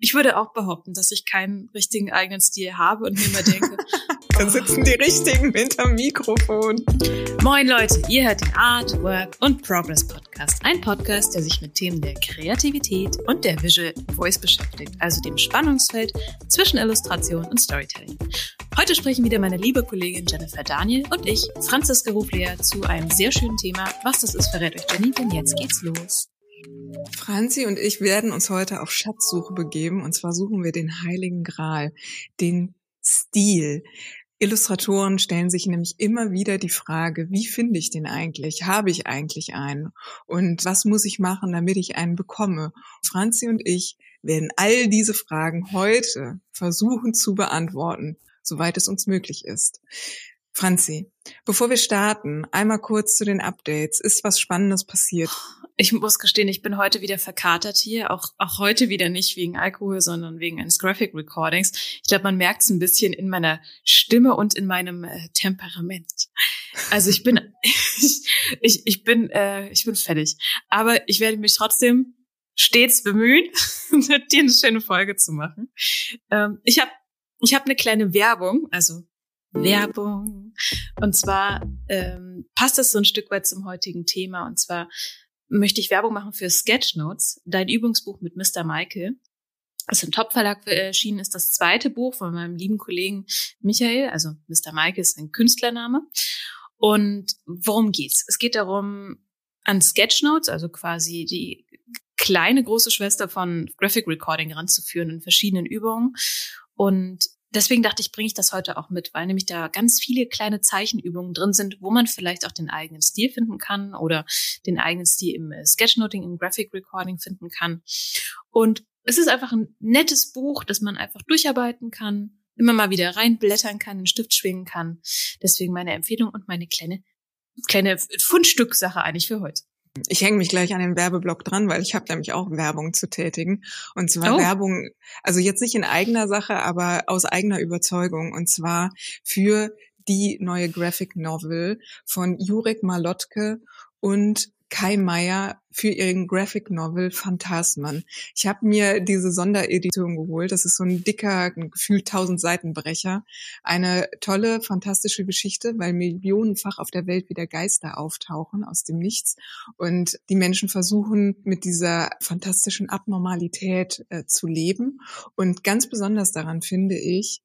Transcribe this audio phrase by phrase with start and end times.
[0.00, 3.76] Ich würde auch behaupten, dass ich keinen richtigen eigenen Stil habe und mir immer denke,
[4.28, 6.76] da sitzen die Richtigen hinterm Mikrofon.
[7.42, 10.64] Moin Leute, ihr hört den Art, Work und Progress Podcast.
[10.64, 15.36] Ein Podcast, der sich mit Themen der Kreativität und der Visual Voice beschäftigt, also dem
[15.36, 16.12] Spannungsfeld
[16.46, 18.16] zwischen Illustration und Storytelling.
[18.78, 23.32] Heute sprechen wieder meine liebe Kollegin Jennifer Daniel und ich, Franziska Rufleer, zu einem sehr
[23.32, 23.88] schönen Thema.
[24.04, 26.28] Was das ist, verrät euch Jenny, denn jetzt geht's los.
[27.16, 31.44] Franzi und ich werden uns heute auf Schatzsuche begeben und zwar suchen wir den Heiligen
[31.44, 31.92] Gral,
[32.40, 32.74] den
[33.04, 33.82] Stil.
[34.40, 38.64] Illustratoren stellen sich nämlich immer wieder die Frage, wie finde ich den eigentlich?
[38.64, 39.90] Habe ich eigentlich einen?
[40.26, 42.72] Und was muss ich machen, damit ich einen bekomme?
[43.04, 49.44] Franzi und ich werden all diese Fragen heute versuchen zu beantworten, soweit es uns möglich
[49.44, 49.80] ist.
[50.52, 51.10] Franzi,
[51.44, 54.00] bevor wir starten, einmal kurz zu den Updates.
[54.00, 55.30] Ist was Spannendes passiert?
[55.80, 58.10] Ich muss gestehen, ich bin heute wieder verkatert hier.
[58.10, 61.70] Auch, auch heute wieder nicht wegen Alkohol, sondern wegen eines Graphic Recordings.
[62.02, 66.12] Ich glaube, man merkt es ein bisschen in meiner Stimme und in meinem äh, Temperament.
[66.90, 68.28] Also ich bin, ich,
[68.60, 70.36] ich, ich bin, äh, ich bin fertig.
[70.68, 72.16] Aber ich werde mich trotzdem
[72.56, 73.48] stets bemühen,
[74.32, 75.72] dir eine schöne Folge zu machen.
[76.32, 76.90] Ähm, ich habe
[77.40, 79.04] ich hab eine kleine Werbung, also
[79.52, 80.54] Werbung.
[81.00, 84.44] Und zwar ähm, passt das so ein Stück weit zum heutigen Thema.
[84.44, 84.88] Und zwar
[85.48, 88.64] möchte ich Werbung machen für Sketchnotes, dein Übungsbuch mit Mr.
[88.64, 89.18] Michael.
[89.86, 93.24] Das im Top-Verlag erschienen ist das zweite Buch von meinem lieben Kollegen
[93.60, 94.10] Michael.
[94.10, 94.72] Also Mr.
[94.72, 96.02] Michael ist ein Künstlername.
[96.76, 98.24] Und worum geht's?
[98.28, 99.16] Es geht darum,
[99.64, 101.66] an Sketchnotes, also quasi die
[102.16, 106.14] kleine große Schwester von Graphic Recording ranzuführen in verschiedenen Übungen.
[106.74, 110.26] Und deswegen dachte ich, bringe ich das heute auch mit, weil nämlich da ganz viele
[110.26, 114.24] kleine Zeichenübungen drin sind, wo man vielleicht auch den eigenen Stil finden kann oder
[114.66, 117.82] den eigenen Stil im äh, Sketchnoting, im Graphic Recording finden kann.
[118.50, 123.16] Und es ist einfach ein nettes Buch, das man einfach durcharbeiten kann, immer mal wieder
[123.16, 125.00] reinblättern kann, einen Stift schwingen kann.
[125.42, 127.02] Deswegen meine Empfehlung und meine kleine,
[127.68, 129.62] kleine Fundstücksache eigentlich für heute.
[130.08, 133.08] Ich hänge mich gleich an den Werbeblock dran, weil ich habe nämlich auch Werbung zu
[133.08, 133.64] tätigen.
[133.94, 134.38] Und zwar oh.
[134.38, 134.88] Werbung,
[135.22, 138.32] also jetzt nicht in eigener Sache, aber aus eigener Überzeugung.
[138.32, 138.90] Und zwar
[139.22, 139.74] für
[140.08, 143.60] die neue Graphic Novel von Jurek Malotke
[144.00, 148.04] und Kai Meier für ihren Graphic Novel Phantasmen.
[148.34, 150.52] Ich habe mir diese Sonderedition geholt.
[150.52, 153.24] Das ist so ein dicker, gefühlt tausend Seitenbrecher.
[153.62, 159.36] Eine tolle, fantastische Geschichte, weil millionenfach auf der Welt wieder Geister auftauchen aus dem Nichts
[159.76, 165.00] und die Menschen versuchen mit dieser fantastischen Abnormalität äh, zu leben.
[165.36, 167.42] Und ganz besonders daran finde ich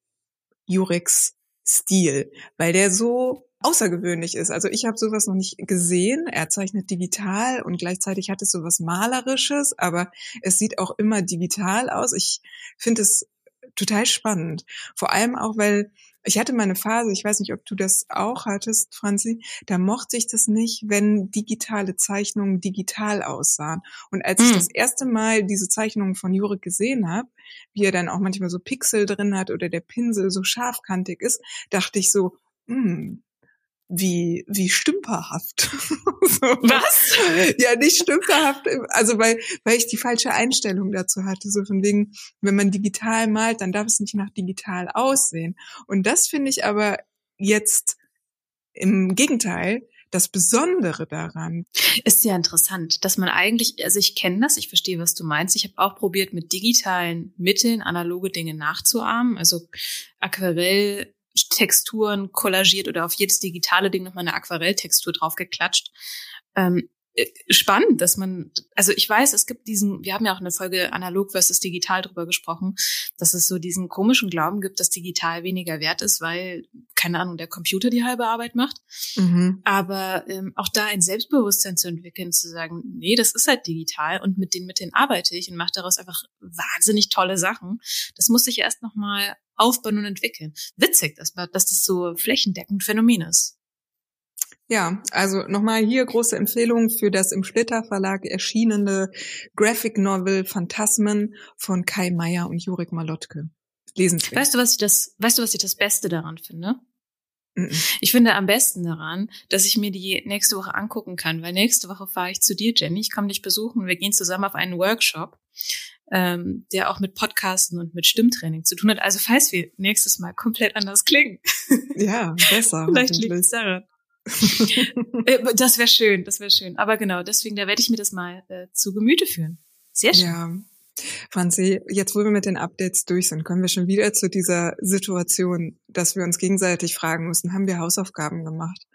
[0.66, 1.36] Jureks
[1.66, 4.52] Stil, weil der so außergewöhnlich ist.
[4.52, 6.28] Also ich habe sowas noch nicht gesehen.
[6.28, 11.90] Er zeichnet digital und gleichzeitig hat es sowas Malerisches, aber es sieht auch immer digital
[11.90, 12.14] aus.
[12.14, 12.42] Ich
[12.78, 13.28] finde es
[13.76, 14.66] total spannend.
[14.96, 15.92] Vor allem auch, weil
[16.26, 20.16] ich hatte meine Phase, ich weiß nicht, ob du das auch hattest, Franzi, da mochte
[20.16, 23.82] ich das nicht, wenn digitale Zeichnungen digital aussahen.
[24.10, 24.50] Und als hm.
[24.50, 27.28] ich das erste Mal diese Zeichnungen von Jurek gesehen habe,
[27.74, 31.42] wie er dann auch manchmal so Pixel drin hat oder der Pinsel so scharfkantig ist,
[31.70, 32.38] dachte ich so,
[32.68, 33.22] hm,
[33.90, 35.62] wie, wie stümperhaft.
[36.22, 36.42] so.
[36.62, 37.18] Was?
[37.58, 41.50] Ja, nicht stümperhaft, also weil, weil ich die falsche Einstellung dazu hatte.
[41.50, 45.56] So von wegen, wenn man digital malt, dann darf es nicht nach digital aussehen.
[45.88, 46.98] Und das finde ich aber
[47.38, 47.98] jetzt
[48.74, 51.66] im Gegenteil das Besondere daran.
[52.04, 55.56] Ist ja interessant, dass man eigentlich, also ich kenne das, ich verstehe, was du meinst.
[55.56, 59.38] Ich habe auch probiert, mit digitalen Mitteln analoge Dinge nachzuahmen.
[59.38, 59.68] Also
[60.20, 61.14] Aquarell
[61.50, 65.92] Texturen kollagiert oder auf jedes digitale Ding nochmal eine Aquarelltextur draufgeklatscht.
[66.56, 67.03] Ähm, äh,
[67.50, 70.94] spannend, dass man, also ich weiß, es gibt diesen, wir haben ja auch eine Folge
[70.94, 72.76] analog versus digital drüber gesprochen,
[73.18, 77.38] dass es so diesen komischen Glauben gibt, dass digital weniger wert ist, weil, keine Ahnung,
[77.38, 78.78] der Computer die halbe Arbeit macht.
[79.16, 79.62] Mhm.
[79.64, 84.22] Aber ähm, auch da ein Selbstbewusstsein zu entwickeln, zu sagen, nee, das ist halt digital
[84.22, 87.80] und mit den Mitteln arbeite ich und mache daraus einfach wahnsinnig tolle Sachen.
[88.16, 90.54] Das muss sich erst nochmal aufbauen und entwickeln.
[90.78, 93.60] Witzig, dass, dass das so flächendeckend Phänomen ist.
[94.70, 99.12] Ja, also nochmal hier große Empfehlung für das im Splitter Verlag erschienene
[99.56, 103.50] Graphic Novel Phantasmen von Kai Meier und Jurik Malotke.
[103.96, 104.40] Lesenswert.
[104.40, 106.76] Weißt du, was ich das, weißt du, was ich das Beste daran finde?
[107.56, 107.98] -mm.
[108.02, 111.90] Ich finde am besten daran, dass ich mir die nächste Woche angucken kann, weil nächste
[111.90, 113.02] Woche fahre ich zu dir, Jenny.
[113.02, 113.86] Ich komme dich besuchen.
[113.86, 115.38] Wir gehen zusammen auf einen Workshop,
[116.12, 119.02] ähm, der auch mit Podcasten und mit Stimmtraining zu tun hat.
[119.02, 121.40] Also falls wir nächstes Mal komplett anders klingen.
[121.96, 122.88] Ja, besser.
[122.92, 123.84] Vielleicht liegt es daran.
[125.26, 126.78] Äh, das wäre schön, das wäre schön.
[126.78, 129.58] Aber genau, deswegen, da werde ich mir das mal äh, zu Gemüte führen.
[129.92, 130.26] Sehr schön.
[130.26, 130.52] Ja.
[131.32, 134.76] Franzi, jetzt wo wir mit den Updates durch sind, kommen wir schon wieder zu dieser
[134.80, 138.86] Situation, dass wir uns gegenseitig fragen müssen, haben wir Hausaufgaben gemacht?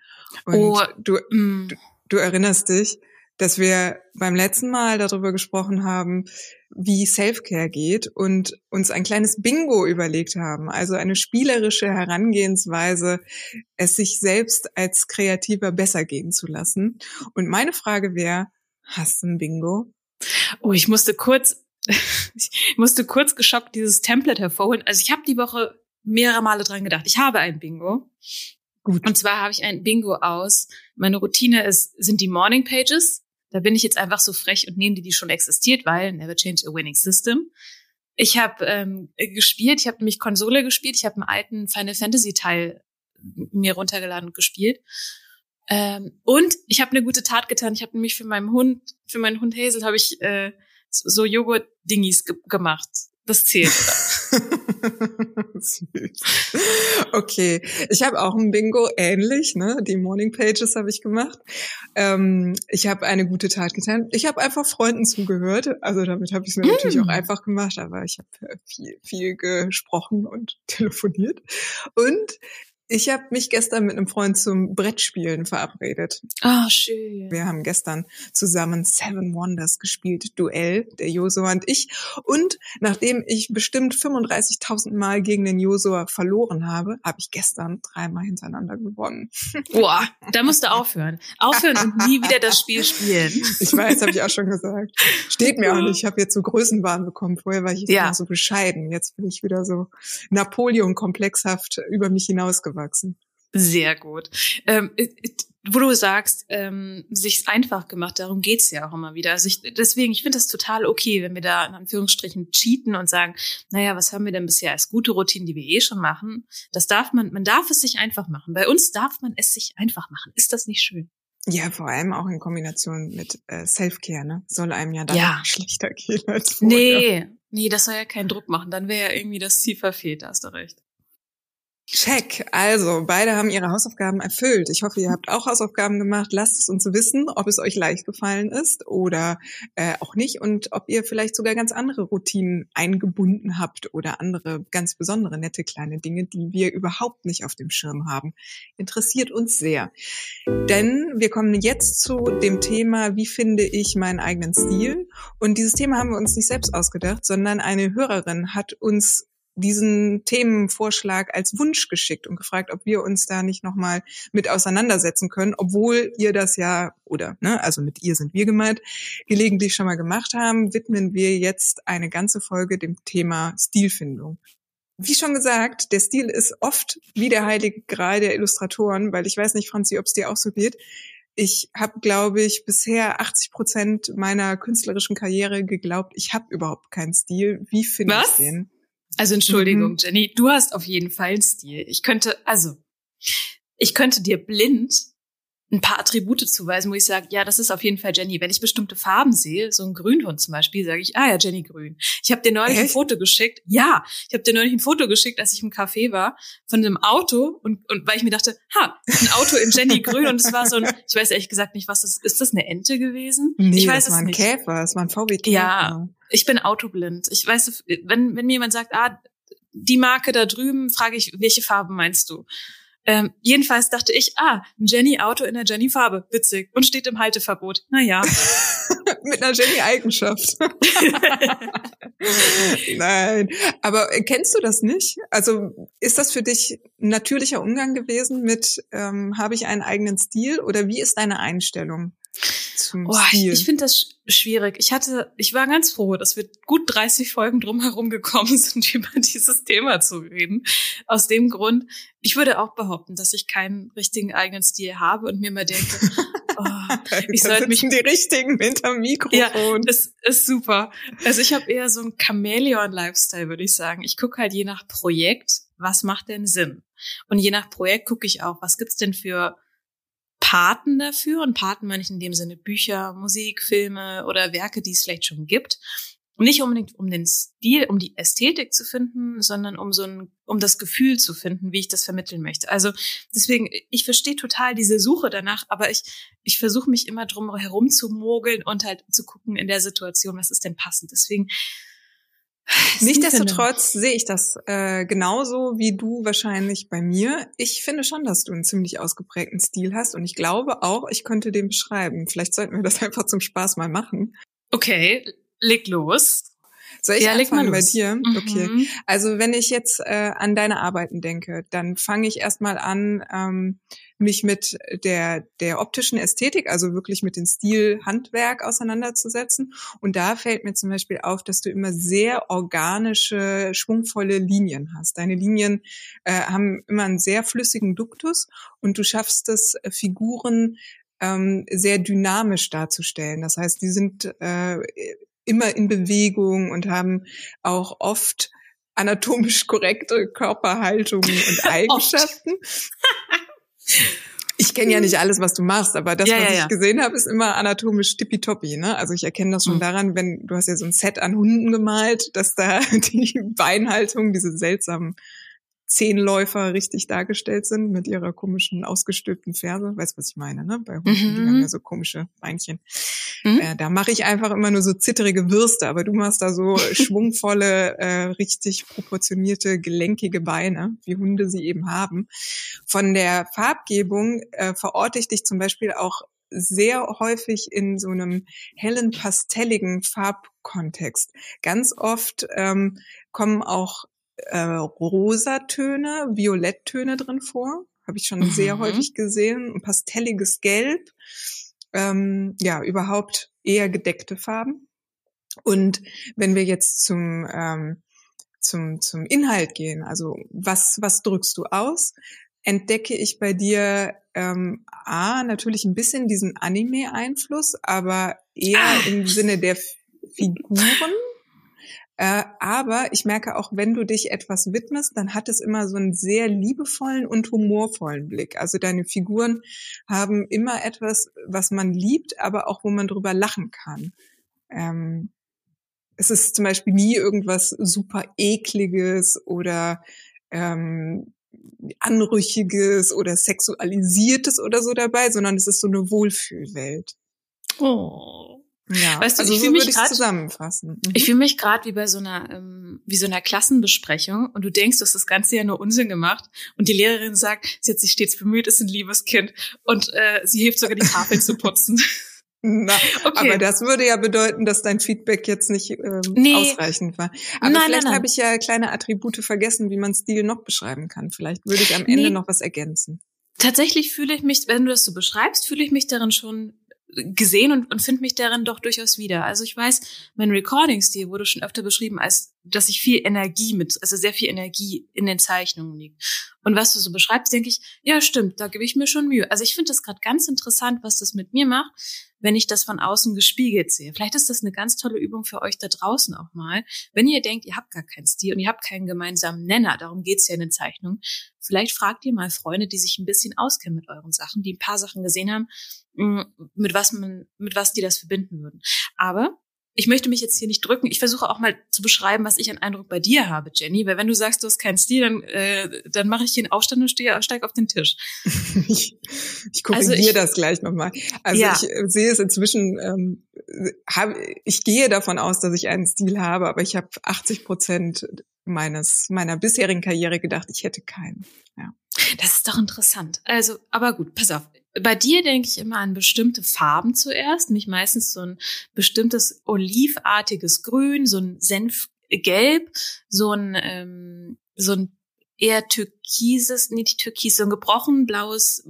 [0.45, 1.69] Und oh, du, mm.
[1.69, 1.77] du,
[2.09, 2.99] du erinnerst dich,
[3.38, 6.25] dass wir beim letzten Mal darüber gesprochen haben,
[6.70, 13.20] wie Selfcare geht und uns ein kleines Bingo überlegt haben, also eine spielerische Herangehensweise,
[13.76, 16.99] es sich selbst als Kreativer besser gehen zu lassen.
[17.35, 18.49] Und meine Frage wäre,
[18.82, 19.93] hast du ein Bingo?
[20.61, 21.64] Oh, ich musste kurz,
[22.35, 24.82] ich musste kurz geschockt dieses Template hervorholen.
[24.85, 27.06] Also ich habe die Woche mehrere Male dran gedacht.
[27.06, 28.11] Ich habe ein Bingo.
[28.82, 29.06] Gut.
[29.06, 30.69] Und zwar habe ich ein Bingo aus.
[30.96, 33.23] Meine Routine ist, sind die Morning Pages.
[33.50, 36.37] Da bin ich jetzt einfach so frech und nehme die, die schon existiert, weil never
[36.37, 37.50] change a winning system.
[38.15, 42.35] Ich habe ähm, gespielt, ich habe nämlich Konsole gespielt, ich habe einen alten Final Fantasy
[42.35, 42.83] Teil
[43.53, 44.81] mir runtergeladen und gespielt.
[45.69, 47.75] Ähm, und ich habe eine gute Tat getan.
[47.75, 50.53] Ich habe nämlich für meinen Hund, für meinen Hund Hazel, habe ich äh,
[50.91, 52.89] so Joghurt-Dingies ge gemacht.
[53.29, 53.73] Das zählt.
[57.13, 59.79] okay, ich habe auch ein Bingo ähnlich, ne?
[59.83, 61.39] Die Morning Pages habe ich gemacht.
[61.95, 64.09] Ähm, ich habe eine gute Tat getan.
[64.13, 65.71] Ich habe einfach Freunden zugehört.
[65.83, 66.71] Also damit habe ich es mir mm.
[66.71, 71.41] natürlich auch einfach gemacht, aber ich habe viel, viel gesprochen und telefoniert.
[71.95, 72.39] Und
[72.90, 76.23] ich habe mich gestern mit einem Freund zum Brettspielen verabredet.
[76.40, 77.31] Ah, oh, schön.
[77.31, 81.88] Wir haben gestern zusammen Seven Wonders gespielt, Duell, der Josua und ich.
[82.25, 88.25] Und nachdem ich bestimmt 35.000 Mal gegen den Josua verloren habe, habe ich gestern dreimal
[88.25, 89.31] hintereinander gewonnen.
[89.73, 91.20] Boah, da musst du aufhören.
[91.38, 93.32] Aufhören und nie wieder das Spiel spielen.
[93.61, 94.93] Ich weiß, habe ich auch schon gesagt.
[95.29, 95.99] Steht mir auch nicht.
[95.99, 97.37] Ich habe jetzt so Größenwahn bekommen.
[97.37, 98.05] Vorher war ich ja.
[98.05, 98.90] immer so bescheiden.
[98.90, 99.88] Jetzt bin ich wieder so
[100.31, 103.19] Napoleon-komplexhaft über mich hinausgewachsen aufgewachsen.
[103.53, 104.31] Sehr gut.
[104.67, 104.91] Ähm,
[105.71, 109.33] wo du sagst, ähm, sich's einfach gemacht, darum geht's ja auch immer wieder.
[109.33, 113.09] Also ich, deswegen, ich finde das total okay, wenn wir da in Anführungsstrichen cheaten und
[113.09, 113.35] sagen,
[113.71, 116.47] naja, was haben wir denn bisher als gute Routinen, die wir eh schon machen?
[116.73, 118.55] Das darf man, man darf es sich einfach machen.
[118.55, 120.33] Bei uns darf man es sich einfach machen.
[120.35, 121.11] Ist das nicht schön?
[121.47, 124.45] Ja, vor allem auch in Kombination mit äh, Self-Care, ne?
[124.47, 125.41] Soll einem ja dann ja.
[125.45, 126.79] schlechter gehen als vorher.
[126.79, 128.71] Nee, nee, das soll ja keinen Druck machen.
[128.71, 130.83] Dann wäre ja irgendwie das Ziel verfehlt, da hast du recht.
[131.90, 132.46] Check.
[132.52, 134.69] Also, beide haben ihre Hausaufgaben erfüllt.
[134.70, 136.35] Ich hoffe, ihr habt auch Hausaufgaben gemacht.
[136.35, 139.38] Lasst es uns wissen, ob es euch leicht gefallen ist oder
[139.75, 144.67] äh, auch nicht und ob ihr vielleicht sogar ganz andere Routinen eingebunden habt oder andere
[144.70, 148.35] ganz besondere nette kleine Dinge, die wir überhaupt nicht auf dem Schirm haben.
[148.76, 149.90] Interessiert uns sehr.
[150.46, 155.08] Denn wir kommen jetzt zu dem Thema, wie finde ich meinen eigenen Stil?
[155.38, 159.25] Und dieses Thema haben wir uns nicht selbst ausgedacht, sondern eine Hörerin hat uns
[159.59, 164.03] diesen Themenvorschlag als Wunsch geschickt und gefragt, ob wir uns da nicht nochmal
[164.33, 168.81] mit auseinandersetzen können, obwohl ihr das ja, oder, ne, also mit ihr sind wir gemeint,
[169.27, 174.39] gelegentlich schon mal gemacht haben, widmen wir jetzt eine ganze Folge dem Thema Stilfindung.
[174.97, 179.37] Wie schon gesagt, der Stil ist oft wie der heilige Gral der Illustratoren, weil ich
[179.37, 180.77] weiß nicht, Franzi, ob es dir auch so geht.
[181.37, 187.15] Ich habe, glaube ich, bisher 80 Prozent meiner künstlerischen Karriere geglaubt, ich habe überhaupt keinen
[187.15, 187.65] Stil.
[187.71, 188.71] Wie finde ich den?
[189.19, 189.97] Also Entschuldigung, mhm.
[189.99, 191.85] Jenny, du hast auf jeden Fall einen Stil.
[191.88, 192.76] Ich könnte, also,
[193.76, 194.94] ich könnte dir blind
[195.70, 198.41] ein paar Attribute zuweisen, wo ich sage, ja, das ist auf jeden Fall Jenny.
[198.41, 201.62] Wenn ich bestimmte Farben sehe, so ein Grünton zum Beispiel, sage ich, ah ja, Jenny
[201.62, 201.99] Grün.
[202.23, 202.87] Ich habe dir neulich Echt?
[202.87, 203.61] ein Foto geschickt.
[203.67, 206.97] Ja, ich habe dir neulich ein Foto geschickt, als ich im Café war, von einem
[206.97, 210.52] Auto und, und weil ich mir dachte, ha, ein Auto in Jenny Grün und es
[210.52, 212.25] war so ein, ich weiß ehrlich gesagt nicht, was das ist.
[212.25, 213.54] Ist das eine Ente gewesen?
[213.59, 214.37] Nee, ich weiß das war ein nicht.
[214.37, 215.50] Käfer, das war ein VW Käfer.
[215.50, 217.28] Ja, ich bin autoblind.
[217.30, 219.20] Ich weiß, wenn, wenn mir jemand sagt, ah,
[219.73, 222.44] die Marke da drüben, frage ich, welche Farbe meinst du?
[223.08, 227.87] Ähm, jedenfalls dachte ich, ah, ein Jenny-Auto in der Jenny-Farbe, witzig, und steht im Halteverbot.
[227.88, 228.20] Naja.
[229.23, 230.58] Mit einer Jenny-Eigenschaft.
[232.97, 233.49] Nein,
[233.80, 235.16] aber kennst du das nicht?
[235.30, 235.70] Also
[236.00, 240.61] ist das für dich ein natürlicher Umgang gewesen mit, ähm, habe ich einen eigenen Stil
[240.61, 242.12] oder wie ist deine Einstellung?
[242.78, 243.52] Zum oh, Stil?
[243.52, 244.76] Ich, ich finde das schwierig.
[244.78, 249.08] Ich hatte, ich war ganz froh, dass wir gut 30 Folgen drumherum gekommen sind, über
[249.16, 250.64] dieses Thema zu reden.
[251.06, 251.85] Aus dem Grund,
[252.20, 255.99] ich würde auch behaupten, dass ich keinen richtigen eigenen Stil habe und mir mal denke,
[256.58, 256.94] oh,
[257.28, 259.38] ich sollte mich die richtigen hinterm Mikrofon.
[259.38, 260.90] Ja, das ist super.
[261.25, 264.02] Also ich habe eher so einen Chameleon-Lifestyle, würde ich sagen.
[264.02, 266.82] Ich gucke halt je nach Projekt, was macht denn Sinn?
[267.28, 269.56] Und je nach Projekt gucke ich auch, was gibt's denn für
[270.40, 271.42] Paten dafür.
[271.42, 275.26] Und Paten meine ich in dem Sinne Bücher, Musik, Filme oder Werke, die es vielleicht
[275.26, 275.78] schon gibt.
[276.37, 280.61] nicht unbedingt um den Stil, um die Ästhetik zu finden, sondern um so ein, um
[280.61, 282.71] das Gefühl zu finden, wie ich das vermitteln möchte.
[282.71, 282.92] Also
[283.35, 286.02] deswegen, ich verstehe total diese Suche danach, aber ich,
[286.45, 290.37] ich versuche mich immer drum herum zu mogeln und halt zu gucken in der Situation,
[290.37, 291.11] was ist denn passend.
[291.11, 291.49] Deswegen
[293.01, 297.49] Nichtsdestotrotz sehe ich das äh, genauso wie du wahrscheinlich bei mir.
[297.57, 301.25] Ich finde schon, dass du einen ziemlich ausgeprägten Stil hast und ich glaube auch, ich
[301.25, 302.27] könnte den beschreiben.
[302.29, 304.37] Vielleicht sollten wir das einfach zum Spaß mal machen.
[304.71, 305.25] Okay,
[305.61, 306.45] leg los.
[307.03, 308.17] Soll ich ja, anfangen bei dir?
[308.17, 308.37] Mhm.
[308.37, 308.89] Okay.
[309.07, 313.79] Also wenn ich jetzt äh, an deine Arbeiten denke, dann fange ich erstmal an, ähm,
[314.19, 319.73] mich mit der, der optischen Ästhetik, also wirklich mit dem Stil Handwerk auseinanderzusetzen.
[320.01, 325.19] Und da fällt mir zum Beispiel auf, dass du immer sehr organische, schwungvolle Linien hast.
[325.19, 325.83] Deine Linien
[326.25, 328.49] äh, haben immer einen sehr flüssigen Duktus
[328.81, 330.77] und du schaffst es, äh, Figuren
[331.21, 333.43] ähm, sehr dynamisch darzustellen.
[333.43, 334.79] Das heißt, die sind äh,
[335.45, 337.25] immer in Bewegung und haben
[337.63, 338.51] auch oft
[338.95, 342.53] anatomisch korrekte Körperhaltungen und Eigenschaften.
[344.61, 346.66] Ich kenne ja nicht alles, was du machst, aber das, ja, was ja, ich ja.
[346.66, 348.76] gesehen habe, ist immer anatomisch tippitoppi.
[348.76, 348.97] Ne?
[348.97, 349.80] Also ich erkenne das schon mhm.
[349.80, 354.33] daran, wenn du hast ja so ein Set an Hunden gemalt, dass da die Beinhaltung,
[354.33, 355.14] diese seltsamen
[355.88, 359.97] Zehnläufer richtig dargestellt sind mit ihrer komischen ausgestülpten Ferse.
[359.97, 360.80] Weißt was ich meine, ne?
[360.85, 361.35] Bei Hunden, mhm.
[361.35, 362.78] die haben ja so komische Beinchen.
[363.42, 363.59] Mhm.
[363.59, 366.76] Äh, da mache ich einfach immer nur so zitterige Würste, aber du machst da so
[366.92, 372.28] schwungvolle, äh, richtig proportionierte, gelenkige Beine, wie Hunde sie eben haben.
[372.87, 378.45] Von der Farbgebung äh, verorte ich dich zum Beispiel auch sehr häufig in so einem
[378.76, 381.33] hellen, pastelligen Farbkontext.
[381.62, 382.99] Ganz oft ähm,
[383.33, 384.04] kommen auch
[384.47, 387.85] äh, Rosatöne, Violetttöne drin vor.
[388.07, 388.50] Habe ich schon mhm.
[388.50, 389.73] sehr häufig gesehen.
[389.75, 391.11] Ein pastelliges Gelb.
[391.92, 394.88] Ähm, ja, überhaupt eher gedeckte Farben.
[395.64, 396.02] Und
[396.37, 398.02] wenn wir jetzt zum, ähm,
[398.61, 402.14] zum, zum Inhalt gehen, also was, was drückst du aus,
[402.62, 409.00] entdecke ich bei dir ähm, A, natürlich ein bisschen diesen Anime-Einfluss, aber eher ah.
[409.07, 409.76] im Sinne der
[410.35, 411.12] Figuren
[412.21, 415.97] äh, aber ich merke auch, wenn du dich etwas widmest, dann hat es immer so
[415.97, 418.61] einen sehr liebevollen und humorvollen Blick.
[418.61, 419.63] Also deine Figuren
[420.09, 424.13] haben immer etwas, was man liebt, aber auch wo man drüber lachen kann.
[424.69, 425.31] Ähm,
[426.17, 430.03] es ist zum Beispiel nie irgendwas super ekliges oder
[430.51, 431.33] ähm,
[432.01, 437.15] anrüchiges oder sexualisiertes oder so dabei, sondern es ist so eine Wohlfühlwelt.
[437.79, 438.58] Oh.
[438.90, 441.00] Ja, weißt du, also ich fühle so mich grad, zusammenfassen.
[441.04, 441.12] Mhm.
[441.14, 444.71] Ich fühle mich gerade wie bei so einer ähm, wie so einer Klassenbesprechung und du
[444.71, 446.45] denkst, du hast das ganze ja nur Unsinn gemacht
[446.76, 449.52] und die Lehrerin sagt, sie hat sich stets bemüht, ist ein liebes Kind
[449.85, 452.00] und äh, sie hilft sogar die Tafel zu putzen.
[452.62, 452.92] Na,
[453.25, 453.50] okay.
[453.50, 456.54] aber das würde ja bedeuten, dass dein Feedback jetzt nicht ähm, nee.
[456.54, 457.30] ausreichend war.
[457.61, 461.30] Aber nein, vielleicht habe ich ja kleine Attribute vergessen, wie man Stil noch beschreiben kann.
[461.30, 462.30] Vielleicht würde ich am Ende nee.
[462.30, 463.21] noch was ergänzen.
[463.59, 466.75] Tatsächlich fühle ich mich, wenn du das so beschreibst, fühle ich mich darin schon
[467.15, 469.45] gesehen und, und finde mich darin doch durchaus wieder.
[469.45, 470.00] Also ich weiß,
[470.35, 474.49] mein Recording-Stil wurde schon öfter beschrieben, als dass ich viel Energie mit, also sehr viel
[474.49, 476.23] Energie in den Zeichnungen liegt.
[476.65, 479.51] Und was du so beschreibst, denke ich, ja, stimmt, da gebe ich mir schon Mühe.
[479.51, 481.91] Also ich finde das gerade ganz interessant, was das mit mir macht,
[482.41, 484.13] wenn ich das von außen gespiegelt sehe.
[484.15, 486.85] Vielleicht ist das eine ganz tolle Übung für euch da draußen auch mal.
[487.13, 490.23] Wenn ihr denkt, ihr habt gar keinen Stil und ihr habt keinen gemeinsamen Nenner, darum
[490.23, 491.21] geht's ja in den Zeichnungen,
[491.61, 494.79] vielleicht fragt ihr mal Freunde, die sich ein bisschen auskennen mit euren Sachen, die ein
[494.79, 495.69] paar Sachen gesehen haben,
[496.15, 496.43] mm,
[496.75, 498.81] mit was man, mit was die das verbinden würden.
[499.17, 499.59] Aber
[499.99, 501.09] ich möchte mich jetzt hier nicht drücken.
[501.09, 504.07] Ich versuche auch mal zu beschreiben, was ich an Eindruck bei dir habe, Jenny.
[504.07, 506.71] Weil wenn du sagst, du hast keinen Stil, dann, äh, dann mache ich hier einen
[506.71, 508.17] Aufstand und stehe, steig auf den Tisch.
[508.87, 509.19] ich,
[509.73, 511.11] ich korrigiere also das gleich nochmal.
[511.43, 511.76] Also ja.
[511.76, 513.49] ich äh, sehe es inzwischen, ähm,
[514.09, 518.25] hab, ich gehe davon aus, dass ich einen Stil habe, aber ich habe 80 Prozent
[518.64, 521.45] meines meiner bisherigen Karriere gedacht, ich hätte keinen.
[521.76, 521.93] Ja.
[522.37, 523.40] Das ist doch interessant.
[523.45, 524.62] Also, aber gut, pass auf
[525.02, 528.59] bei dir denke ich immer an bestimmte Farben zuerst, mich meistens so ein
[528.95, 532.90] bestimmtes olivartiges Grün, so ein Senfgelb,
[533.28, 535.19] so ein ähm, so ein
[535.57, 538.88] eher türkises, nicht türkis, so ein gebrochen blaues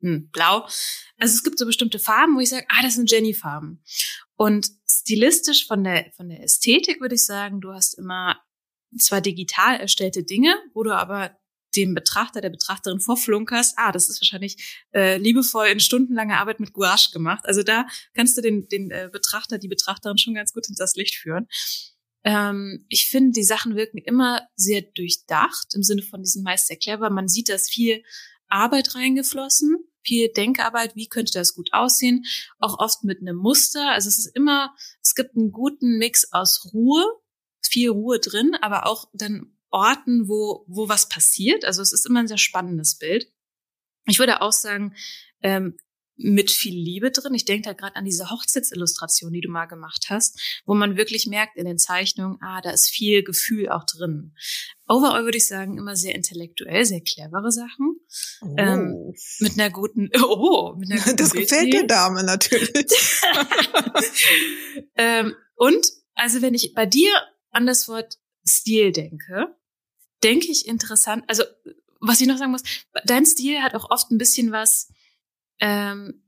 [0.00, 0.62] hm, Blau.
[1.18, 3.82] Also es gibt so bestimmte Farben, wo ich sage, ah, das sind Jenny-Farben.
[4.36, 8.40] Und stilistisch von der von der Ästhetik würde ich sagen, du hast immer
[8.98, 11.37] zwar digital erstellte Dinge, wo du aber
[11.76, 16.72] dem Betrachter, der Betrachterin vorflunkerst, ah, das ist wahrscheinlich äh, liebevoll in stundenlanger Arbeit mit
[16.72, 17.44] Gouache gemacht.
[17.44, 21.16] Also da kannst du den, den äh, Betrachter, die Betrachterin schon ganz gut hinters Licht
[21.16, 21.46] führen.
[22.24, 27.10] Ähm, ich finde, die Sachen wirken immer sehr durchdacht, im Sinne von diesem Meister clever.
[27.10, 28.02] Man sieht, dass viel
[28.48, 32.24] Arbeit reingeflossen, viel Denkarbeit, wie könnte das gut aussehen,
[32.58, 33.92] auch oft mit einem Muster.
[33.92, 37.04] Also es ist immer, es gibt einen guten Mix aus Ruhe,
[37.60, 41.64] viel Ruhe drin, aber auch dann Orten, wo, wo was passiert.
[41.64, 43.30] Also es ist immer ein sehr spannendes Bild.
[44.06, 44.94] Ich würde auch sagen,
[45.42, 45.76] ähm,
[46.18, 47.32] mit viel Liebe drin.
[47.32, 51.26] Ich denke da gerade an diese Hochzeitsillustration, die du mal gemacht hast, wo man wirklich
[51.26, 54.34] merkt in den Zeichnungen, ah, da ist viel Gefühl auch drin.
[54.88, 58.00] Overall würde ich sagen, immer sehr intellektuell, sehr clevere Sachen.
[58.42, 58.54] Oh.
[58.58, 62.90] Ähm, mit einer guten, oh, mit einer guten Das gefällt der Dame natürlich.
[64.96, 67.12] ähm, und, also wenn ich bei dir
[67.50, 69.54] an das Wort Stil denke,
[70.22, 71.44] denke ich interessant, also
[72.00, 72.62] was ich noch sagen muss,
[73.04, 74.88] dein Stil hat auch oft ein bisschen was,
[75.60, 76.22] ähm,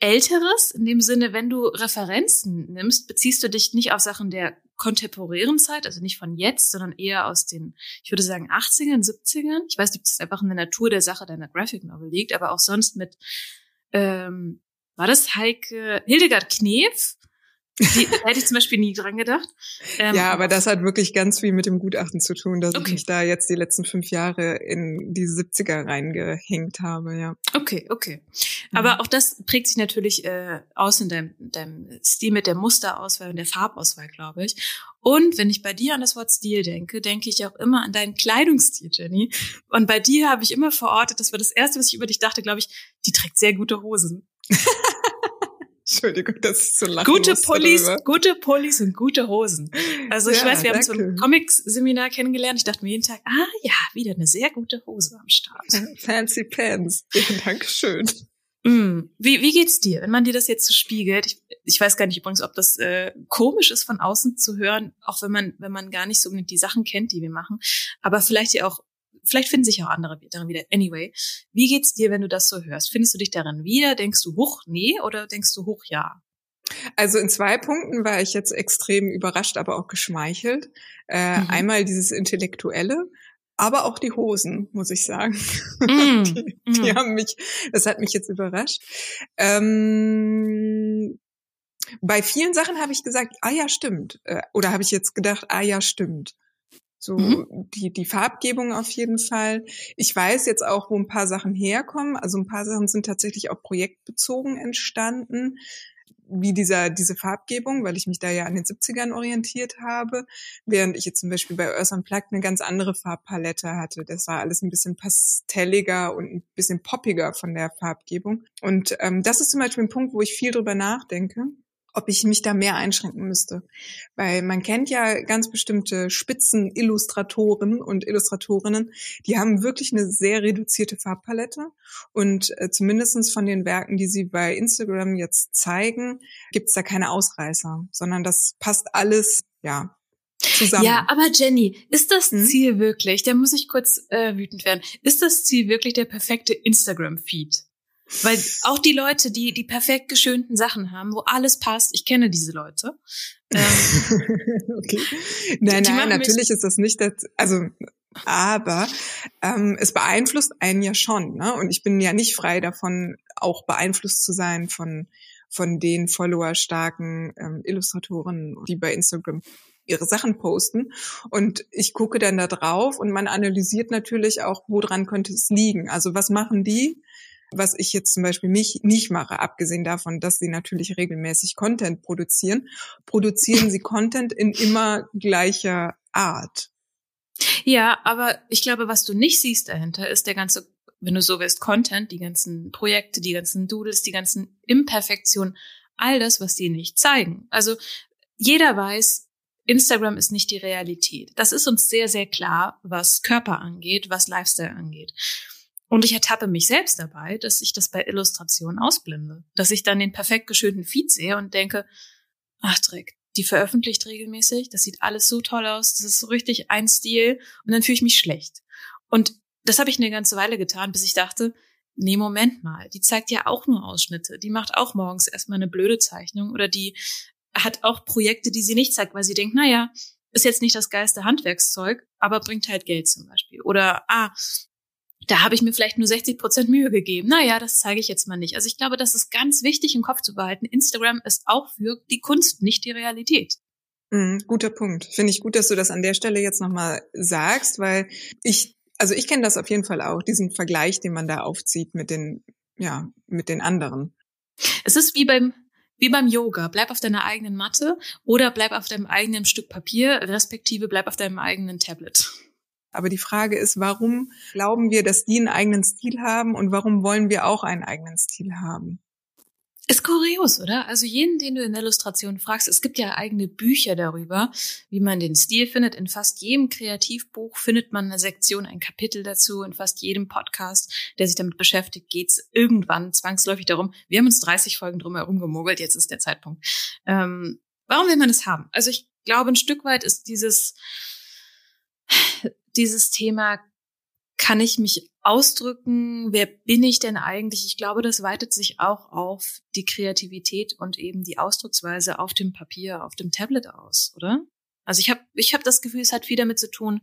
[0.00, 4.56] Älteres, in dem Sinne, wenn du Referenzen nimmst, beziehst du dich nicht auf Sachen der
[4.76, 9.62] kontemporären Zeit, also nicht von jetzt, sondern eher aus den, ich würde sagen, 80ern, 70ern.
[9.68, 12.32] Ich weiß nicht, ob das einfach in der Natur der Sache deiner Graphic Novel liegt,
[12.32, 13.18] aber auch sonst mit,
[13.92, 14.60] ähm,
[14.94, 17.16] war das Heike, Hildegard Knef,
[17.78, 19.48] die, da hätte ich zum Beispiel nie dran gedacht.
[19.98, 22.84] Ähm, ja, aber das hat wirklich ganz viel mit dem Gutachten zu tun, dass okay.
[22.86, 27.36] ich mich da jetzt die letzten fünf Jahre in die 70er reingehängt habe, ja.
[27.54, 28.22] Okay, okay.
[28.72, 29.00] Aber mhm.
[29.00, 33.36] auch das prägt sich natürlich äh, aus in deinem, deinem Stil mit der Musterauswahl und
[33.36, 34.56] der Farbauswahl, glaube ich.
[35.00, 37.92] Und wenn ich bei dir an das Wort Stil denke, denke ich auch immer an
[37.92, 39.30] deinen Kleidungsstil, Jenny.
[39.68, 42.18] Und bei dir habe ich immer verortet, das war das Erste, was ich über dich
[42.18, 42.68] dachte, glaube ich,
[43.06, 44.26] die trägt sehr gute Hosen.
[45.90, 48.02] Entschuldigung, das ist so lachen Gute Pullis, darüber.
[48.04, 49.70] gute Pullis und gute Hosen.
[50.10, 50.88] Also ich ja, weiß, wir danke.
[50.88, 52.58] haben so ein Comics-Seminar kennengelernt.
[52.58, 55.66] Ich dachte mir jeden Tag, ah ja, wieder eine sehr gute Hose am Start.
[55.98, 57.06] Fancy Pants.
[57.14, 58.06] Ja, danke schön.
[58.64, 59.08] Mm.
[59.18, 61.24] Wie, wie geht's dir, wenn man dir das jetzt so spiegelt?
[61.24, 64.92] Ich, ich weiß gar nicht übrigens, ob das äh, komisch ist, von außen zu hören,
[65.00, 67.60] auch wenn man, wenn man gar nicht so die Sachen kennt, die wir machen.
[68.02, 68.80] Aber vielleicht ja auch
[69.28, 70.62] vielleicht finden sich auch andere darin wieder.
[70.72, 71.12] Anyway,
[71.52, 72.90] wie geht's dir, wenn du das so hörst?
[72.90, 73.94] Findest du dich darin wieder?
[73.94, 76.20] Denkst du hoch nee oder denkst du hoch ja?
[76.96, 80.70] Also in zwei Punkten war ich jetzt extrem überrascht, aber auch geschmeichelt.
[81.08, 81.50] Äh, mhm.
[81.50, 83.06] Einmal dieses Intellektuelle,
[83.56, 85.36] aber auch die Hosen, muss ich sagen.
[85.80, 86.22] Mm.
[86.24, 86.94] die, die mm.
[86.94, 87.34] haben mich,
[87.72, 88.82] das hat mich jetzt überrascht.
[89.36, 91.18] Ähm,
[92.00, 94.20] bei vielen Sachen habe ich gesagt, ah ja, stimmt.
[94.24, 96.36] Äh, oder habe ich jetzt gedacht, ah ja, stimmt.
[96.98, 97.68] So mhm.
[97.74, 99.64] die, die Farbgebung auf jeden Fall.
[99.96, 102.16] Ich weiß jetzt auch, wo ein paar Sachen herkommen.
[102.16, 105.58] Also ein paar Sachen sind tatsächlich auch projektbezogen entstanden,
[106.30, 110.26] wie dieser, diese Farbgebung, weil ich mich da ja an den 70ern orientiert habe,
[110.66, 114.04] während ich jetzt zum Beispiel bei Earth Unplugged eine ganz andere Farbpalette hatte.
[114.04, 118.44] Das war alles ein bisschen pastelliger und ein bisschen poppiger von der Farbgebung.
[118.60, 121.46] Und ähm, das ist zum Beispiel ein Punkt, wo ich viel drüber nachdenke
[121.98, 123.62] ob ich mich da mehr einschränken müsste.
[124.14, 128.92] Weil man kennt ja ganz bestimmte Spitzenillustratoren und Illustratorinnen,
[129.26, 131.66] die haben wirklich eine sehr reduzierte Farbpalette.
[132.12, 136.20] Und äh, zumindestens von den Werken, die sie bei Instagram jetzt zeigen,
[136.52, 139.94] gibt's da keine Ausreißer, sondern das passt alles, ja,
[140.40, 140.84] Zusammen.
[140.84, 142.44] Ja, aber Jenny, ist das hm?
[142.44, 146.52] Ziel wirklich, da muss ich kurz äh, wütend werden, ist das Ziel wirklich der perfekte
[146.54, 147.64] Instagram-Feed?
[148.22, 152.30] Weil auch die Leute, die die perfekt geschönten Sachen haben, wo alles passt, ich kenne
[152.30, 152.98] diese Leute.
[153.50, 153.60] Ähm,
[154.78, 155.00] okay.
[155.60, 157.66] Nein, die, die nein, natürlich ist das nicht das, also
[158.24, 158.88] aber
[159.42, 161.54] ähm, es beeinflusst einen ja schon, ne?
[161.54, 165.06] Und ich bin ja nicht frei davon, auch beeinflusst zu sein von
[165.50, 169.42] von den Follower-starken ähm, Illustratoren, die bei Instagram
[169.86, 170.92] ihre Sachen posten.
[171.30, 175.88] Und ich gucke dann da drauf und man analysiert natürlich auch, woran könnte es liegen.
[175.88, 177.02] Also was machen die?
[177.52, 182.02] Was ich jetzt zum Beispiel nicht, nicht mache, abgesehen davon, dass sie natürlich regelmäßig Content
[182.02, 182.68] produzieren,
[183.06, 186.70] produzieren sie Content in immer gleicher Art.
[187.64, 190.68] Ja, aber ich glaube, was du nicht siehst dahinter, ist der ganze,
[191.00, 195.56] wenn du so willst, Content, die ganzen Projekte, die ganzen Doodles, die ganzen Imperfektionen,
[195.96, 197.46] all das, was die nicht zeigen.
[197.50, 197.76] Also
[198.36, 199.28] jeder weiß,
[199.64, 201.32] Instagram ist nicht die Realität.
[201.36, 205.12] Das ist uns sehr, sehr klar, was Körper angeht, was Lifestyle angeht.
[205.88, 209.44] Und ich ertappe mich selbst dabei, dass ich das bei Illustrationen ausblende.
[209.54, 211.86] Dass ich dann den perfekt geschönten Feed sehe und denke,
[212.60, 216.70] ach Dreck, die veröffentlicht regelmäßig, das sieht alles so toll aus, das ist so richtig
[216.70, 218.62] ein Stil und dann fühle ich mich schlecht.
[219.08, 221.54] Und das habe ich eine ganze Weile getan, bis ich dachte,
[221.94, 225.68] nee, Moment mal, die zeigt ja auch nur Ausschnitte, die macht auch morgens erstmal eine
[225.68, 226.96] blöde Zeichnung oder die
[227.54, 229.90] hat auch Projekte, die sie nicht zeigt, weil sie denkt, naja,
[230.32, 233.60] ist jetzt nicht das geilste Handwerkszeug, aber bringt halt Geld zum Beispiel.
[233.62, 234.32] Oder, ah,
[235.28, 237.28] da habe ich mir vielleicht nur 60 Prozent Mühe gegeben.
[237.28, 238.56] Naja, das zeige ich jetzt mal nicht.
[238.56, 240.66] Also ich glaube, das ist ganz wichtig im Kopf zu behalten.
[240.66, 243.54] Instagram ist auch für die Kunst, nicht die Realität.
[244.10, 245.04] Mhm, guter Punkt.
[245.04, 248.08] Finde ich gut, dass du das an der Stelle jetzt nochmal sagst, weil
[248.42, 251.94] ich, also ich kenne das auf jeden Fall auch, diesen Vergleich, den man da aufzieht
[251.94, 252.42] mit den
[252.78, 254.14] ja, mit den anderen.
[254.84, 255.52] Es ist wie beim,
[255.98, 256.68] wie beim Yoga.
[256.68, 261.16] Bleib auf deiner eigenen Matte oder bleib auf deinem eigenen Stück Papier, respektive bleib auf
[261.16, 262.30] deinem eigenen Tablet.
[262.92, 267.02] Aber die Frage ist, warum glauben wir, dass die einen eigenen Stil haben und warum
[267.02, 269.00] wollen wir auch einen eigenen Stil haben?
[269.90, 270.86] Ist kurios, oder?
[270.86, 274.52] Also jeden, den du in der Illustration fragst, es gibt ja eigene Bücher darüber,
[274.90, 275.94] wie man den Stil findet.
[275.94, 279.62] In fast jedem Kreativbuch findet man eine Sektion, ein Kapitel dazu.
[279.62, 283.94] In fast jedem Podcast, der sich damit beschäftigt, geht's irgendwann zwangsläufig darum.
[284.08, 286.66] Wir haben uns 30 Folgen drum herum gemogelt, jetzt ist der Zeitpunkt.
[287.06, 288.68] Ähm, warum will man es haben?
[288.72, 290.74] Also ich glaube, ein Stück weit ist dieses,
[292.78, 293.60] dieses Thema
[294.38, 296.32] kann ich mich ausdrücken?
[296.32, 297.66] Wer bin ich denn eigentlich?
[297.66, 302.52] Ich glaube, das weitet sich auch auf die Kreativität und eben die Ausdrucksweise auf dem
[302.52, 304.42] Papier, auf dem Tablet aus, oder?
[304.84, 307.02] Also ich habe ich hab das Gefühl, es hat viel damit zu tun,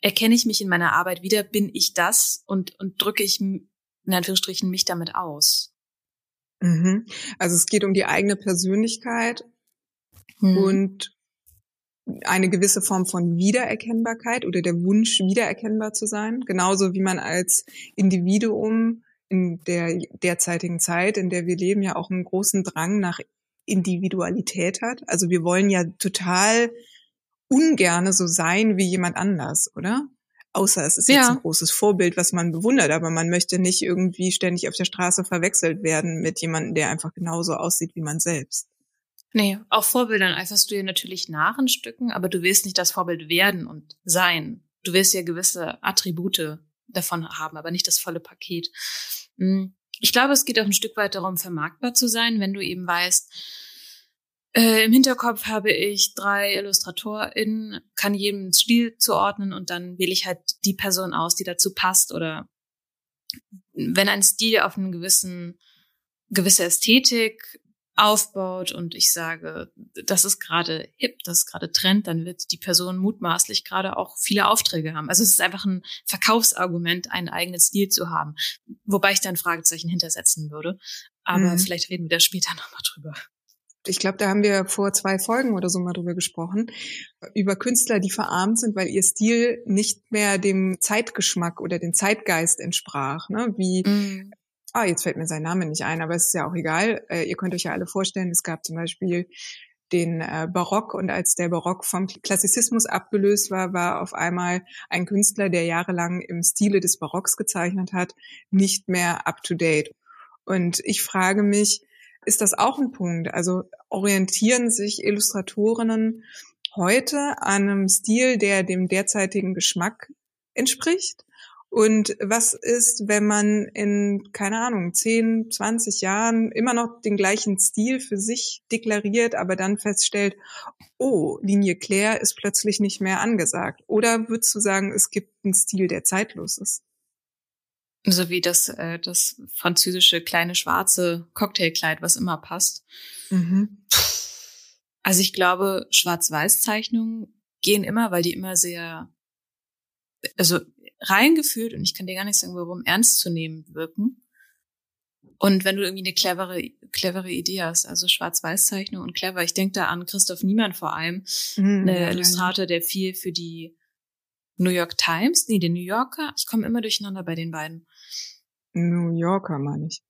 [0.00, 3.68] erkenne ich mich in meiner Arbeit wieder, bin ich das und, und drücke ich in
[4.06, 5.74] Anführungsstrichen mich damit aus.
[6.60, 7.06] Mhm.
[7.38, 9.44] Also es geht um die eigene Persönlichkeit
[10.38, 10.56] hm.
[10.56, 11.17] und
[12.24, 16.40] eine gewisse Form von Wiedererkennbarkeit oder der Wunsch, wiedererkennbar zu sein.
[16.46, 17.64] Genauso wie man als
[17.96, 23.20] Individuum in der derzeitigen Zeit, in der wir leben, ja auch einen großen Drang nach
[23.66, 25.02] Individualität hat.
[25.06, 26.70] Also wir wollen ja total
[27.48, 30.06] ungerne so sein wie jemand anders, oder?
[30.54, 31.16] Außer es ist ja.
[31.16, 34.86] jetzt ein großes Vorbild, was man bewundert, aber man möchte nicht irgendwie ständig auf der
[34.86, 38.66] Straße verwechselt werden mit jemandem, der einfach genauso aussieht wie man selbst.
[39.32, 42.92] Nee, auch Vorbildern eiferst du dir natürlich nach in Stücken, aber du willst nicht das
[42.92, 44.64] Vorbild werden und sein.
[44.84, 48.70] Du willst ja gewisse Attribute davon haben, aber nicht das volle Paket.
[49.36, 49.74] Hm.
[50.00, 52.86] Ich glaube, es geht auch ein Stück weit darum, vermarktbar zu sein, wenn du eben
[52.86, 53.32] weißt,
[54.54, 60.26] äh, im Hinterkopf habe ich drei IllustratorInnen, kann jedem Stil zuordnen und dann wähle ich
[60.26, 62.48] halt die Person aus, die dazu passt oder
[63.74, 65.58] wenn ein Stil auf einen gewissen
[66.30, 67.60] gewisse Ästhetik
[67.98, 69.72] aufbaut und ich sage,
[70.06, 74.16] das ist gerade hip, das ist gerade Trend, dann wird die Person mutmaßlich gerade auch
[74.18, 75.08] viele Aufträge haben.
[75.08, 78.36] Also es ist einfach ein Verkaufsargument, einen eigenen Stil zu haben,
[78.84, 80.78] wobei ich da ein Fragezeichen hintersetzen würde.
[81.24, 81.58] Aber mhm.
[81.58, 83.14] vielleicht reden wir da später nochmal drüber.
[83.86, 86.70] Ich glaube, da haben wir vor zwei Folgen oder so mal drüber gesprochen,
[87.34, 92.60] über Künstler, die verarmt sind, weil ihr Stil nicht mehr dem Zeitgeschmack oder dem Zeitgeist
[92.60, 93.54] entsprach, ne?
[93.56, 94.32] wie mhm
[94.78, 97.04] ah, jetzt fällt mir sein Name nicht ein, aber es ist ja auch egal.
[97.08, 99.28] Äh, ihr könnt euch ja alle vorstellen, es gab zum Beispiel
[99.92, 105.06] den äh, Barock und als der Barock vom Klassizismus abgelöst war, war auf einmal ein
[105.06, 108.14] Künstler, der jahrelang im Stile des Barocks gezeichnet hat,
[108.50, 109.94] nicht mehr up to date.
[110.44, 111.82] Und ich frage mich,
[112.24, 113.32] ist das auch ein Punkt?
[113.32, 116.24] Also orientieren sich Illustratorinnen
[116.76, 120.12] heute an einem Stil, der dem derzeitigen Geschmack
[120.54, 121.24] entspricht?
[121.70, 127.58] Und was ist, wenn man in, keine Ahnung, 10, 20 Jahren immer noch den gleichen
[127.58, 130.36] Stil für sich deklariert, aber dann feststellt,
[130.96, 133.82] oh, Linie Claire ist plötzlich nicht mehr angesagt?
[133.86, 136.82] Oder würdest du sagen, es gibt einen Stil, der zeitlos ist?
[138.06, 142.84] So wie das, äh, das französische kleine schwarze Cocktailkleid, was immer passt.
[143.30, 143.84] Mhm.
[145.02, 149.12] Also ich glaube, Schwarz-Weiß-Zeichnungen gehen immer, weil die immer sehr,
[150.36, 150.60] also
[151.00, 154.22] reingefühlt und ich kann dir gar nicht sagen, warum ernst zu nehmen wirken.
[155.38, 159.72] Und wenn du irgendwie eine clevere, clevere Idee hast, also Schwarz-Weiß-Zeichnung und clever, ich denke
[159.72, 161.24] da an Christoph Niemann vor allem,
[161.56, 163.76] mhm, ja, Illustrator, der viel für die
[164.56, 167.86] New York Times, nee, den New Yorker, ich komme immer durcheinander bei den beiden.
[168.72, 170.02] New Yorker meine ich.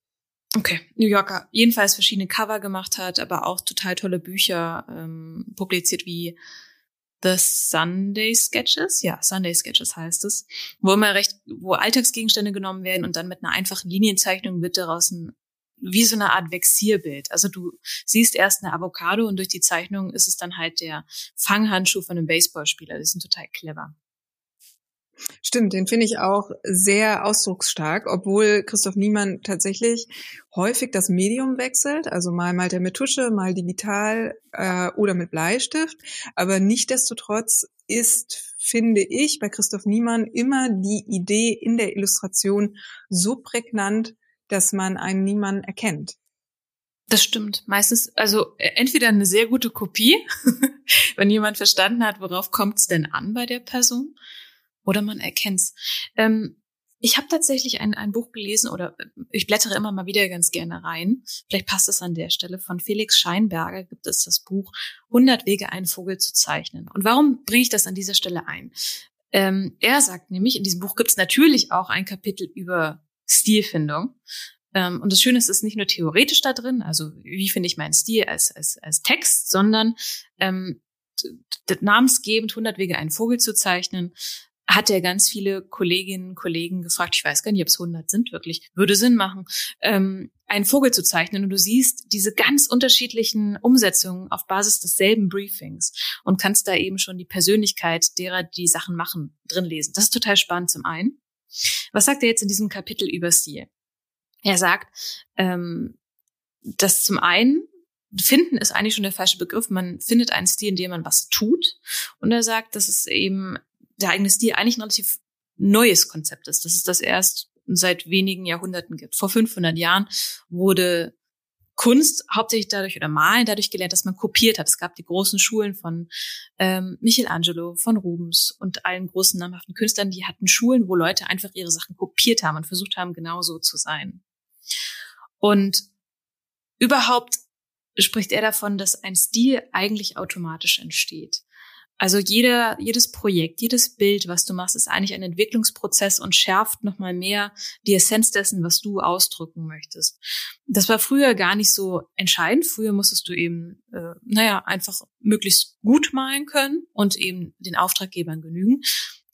[0.57, 1.47] Okay, New Yorker.
[1.51, 6.39] Jedenfalls verschiedene Cover gemacht hat, aber auch total tolle Bücher ähm, publiziert wie
[7.21, 10.45] The Sunday Sketches, ja, Sunday Sketches heißt es,
[10.79, 15.11] wo immer recht, wo Alltagsgegenstände genommen werden und dann mit einer einfachen Linienzeichnung wird daraus
[15.11, 15.35] ein
[15.81, 17.31] wie so eine Art Vexierbild.
[17.31, 17.71] Also du
[18.05, 21.05] siehst erst eine Avocado und durch die Zeichnung ist es dann halt der
[21.35, 22.97] Fanghandschuh von einem Baseballspieler.
[22.97, 23.95] Die sind total clever.
[25.41, 30.07] Stimmt, den finde ich auch sehr ausdrucksstark, obwohl Christoph Niemann tatsächlich
[30.55, 32.07] häufig das Medium wechselt.
[32.07, 35.97] Also mal malt er mit Tusche, mal digital äh, oder mit Bleistift.
[36.35, 42.77] Aber nichtdestotrotz ist, finde ich, bei Christoph Niemann immer die Idee in der Illustration
[43.09, 44.15] so prägnant,
[44.47, 46.17] dass man einen Niemann erkennt.
[47.09, 47.63] Das stimmt.
[47.65, 50.15] Meistens, also äh, entweder eine sehr gute Kopie,
[51.15, 54.15] wenn jemand verstanden hat, worauf kommt es denn an bei der Person,
[54.89, 55.75] oder man erkennt's.
[56.15, 56.55] Ähm,
[56.99, 60.49] ich habe tatsächlich ein, ein Buch gelesen oder äh, ich blättere immer mal wieder ganz
[60.49, 61.23] gerne rein.
[61.47, 62.57] Vielleicht passt es an der Stelle.
[62.57, 64.71] Von Felix Scheinberger gibt es das Buch
[65.09, 66.89] 100 Wege, einen Vogel zu zeichnen.
[66.91, 68.71] Und warum bringe ich das an dieser Stelle ein?
[69.31, 74.15] Ähm, er sagt nämlich, in diesem Buch gibt es natürlich auch ein Kapitel über Stilfindung.
[74.73, 77.67] Ähm, und das Schöne ist, es ist nicht nur theoretisch da drin, also wie finde
[77.67, 79.93] ich meinen Stil als, als, als Text, sondern
[80.39, 80.81] ähm,
[81.79, 84.13] namensgebend 100 Wege einen Vogel zu zeichnen,
[84.69, 88.07] hat er ganz viele Kolleginnen und Kollegen gefragt, ich weiß gar nicht, ob es 100
[88.07, 89.45] sind wirklich, würde Sinn machen,
[89.81, 95.27] ähm, einen Vogel zu zeichnen und du siehst diese ganz unterschiedlichen Umsetzungen auf Basis desselben
[95.27, 99.93] Briefings und kannst da eben schon die Persönlichkeit derer, die Sachen machen, drin lesen.
[99.95, 101.19] Das ist total spannend zum einen.
[101.91, 103.67] Was sagt er jetzt in diesem Kapitel über Stil?
[104.43, 105.97] Er sagt, ähm,
[106.61, 107.67] dass zum einen
[108.19, 109.69] Finden ist eigentlich schon der falsche Begriff.
[109.69, 111.79] Man findet einen Stil, in dem man was tut.
[112.19, 113.57] Und er sagt, dass es eben
[114.01, 115.19] der eigene Stil eigentlich ein relativ
[115.57, 116.65] neues Konzept ist.
[116.65, 119.15] Das ist das erst seit wenigen Jahrhunderten gibt.
[119.15, 120.07] Vor 500 Jahren
[120.49, 121.13] wurde
[121.75, 124.67] Kunst hauptsächlich dadurch oder Malen dadurch gelernt, dass man kopiert hat.
[124.67, 126.09] Es gab die großen Schulen von
[126.57, 131.51] ähm, Michelangelo, von Rubens und allen großen namhaften Künstlern, die hatten Schulen, wo Leute einfach
[131.53, 134.21] ihre Sachen kopiert haben und versucht haben, genauso zu sein.
[135.37, 135.83] Und
[136.79, 137.37] überhaupt
[137.97, 141.43] spricht er davon, dass ein Stil eigentlich automatisch entsteht.
[141.99, 146.81] Also jeder, jedes Projekt, jedes Bild, was du machst, ist eigentlich ein Entwicklungsprozess und schärft
[146.81, 147.53] nochmal mehr
[147.85, 150.17] die Essenz dessen, was du ausdrücken möchtest.
[150.65, 152.65] Das war früher gar nicht so entscheidend.
[152.65, 158.41] Früher musstest du eben, äh, naja, einfach möglichst gut malen können und eben den Auftraggebern
[158.41, 158.79] genügen.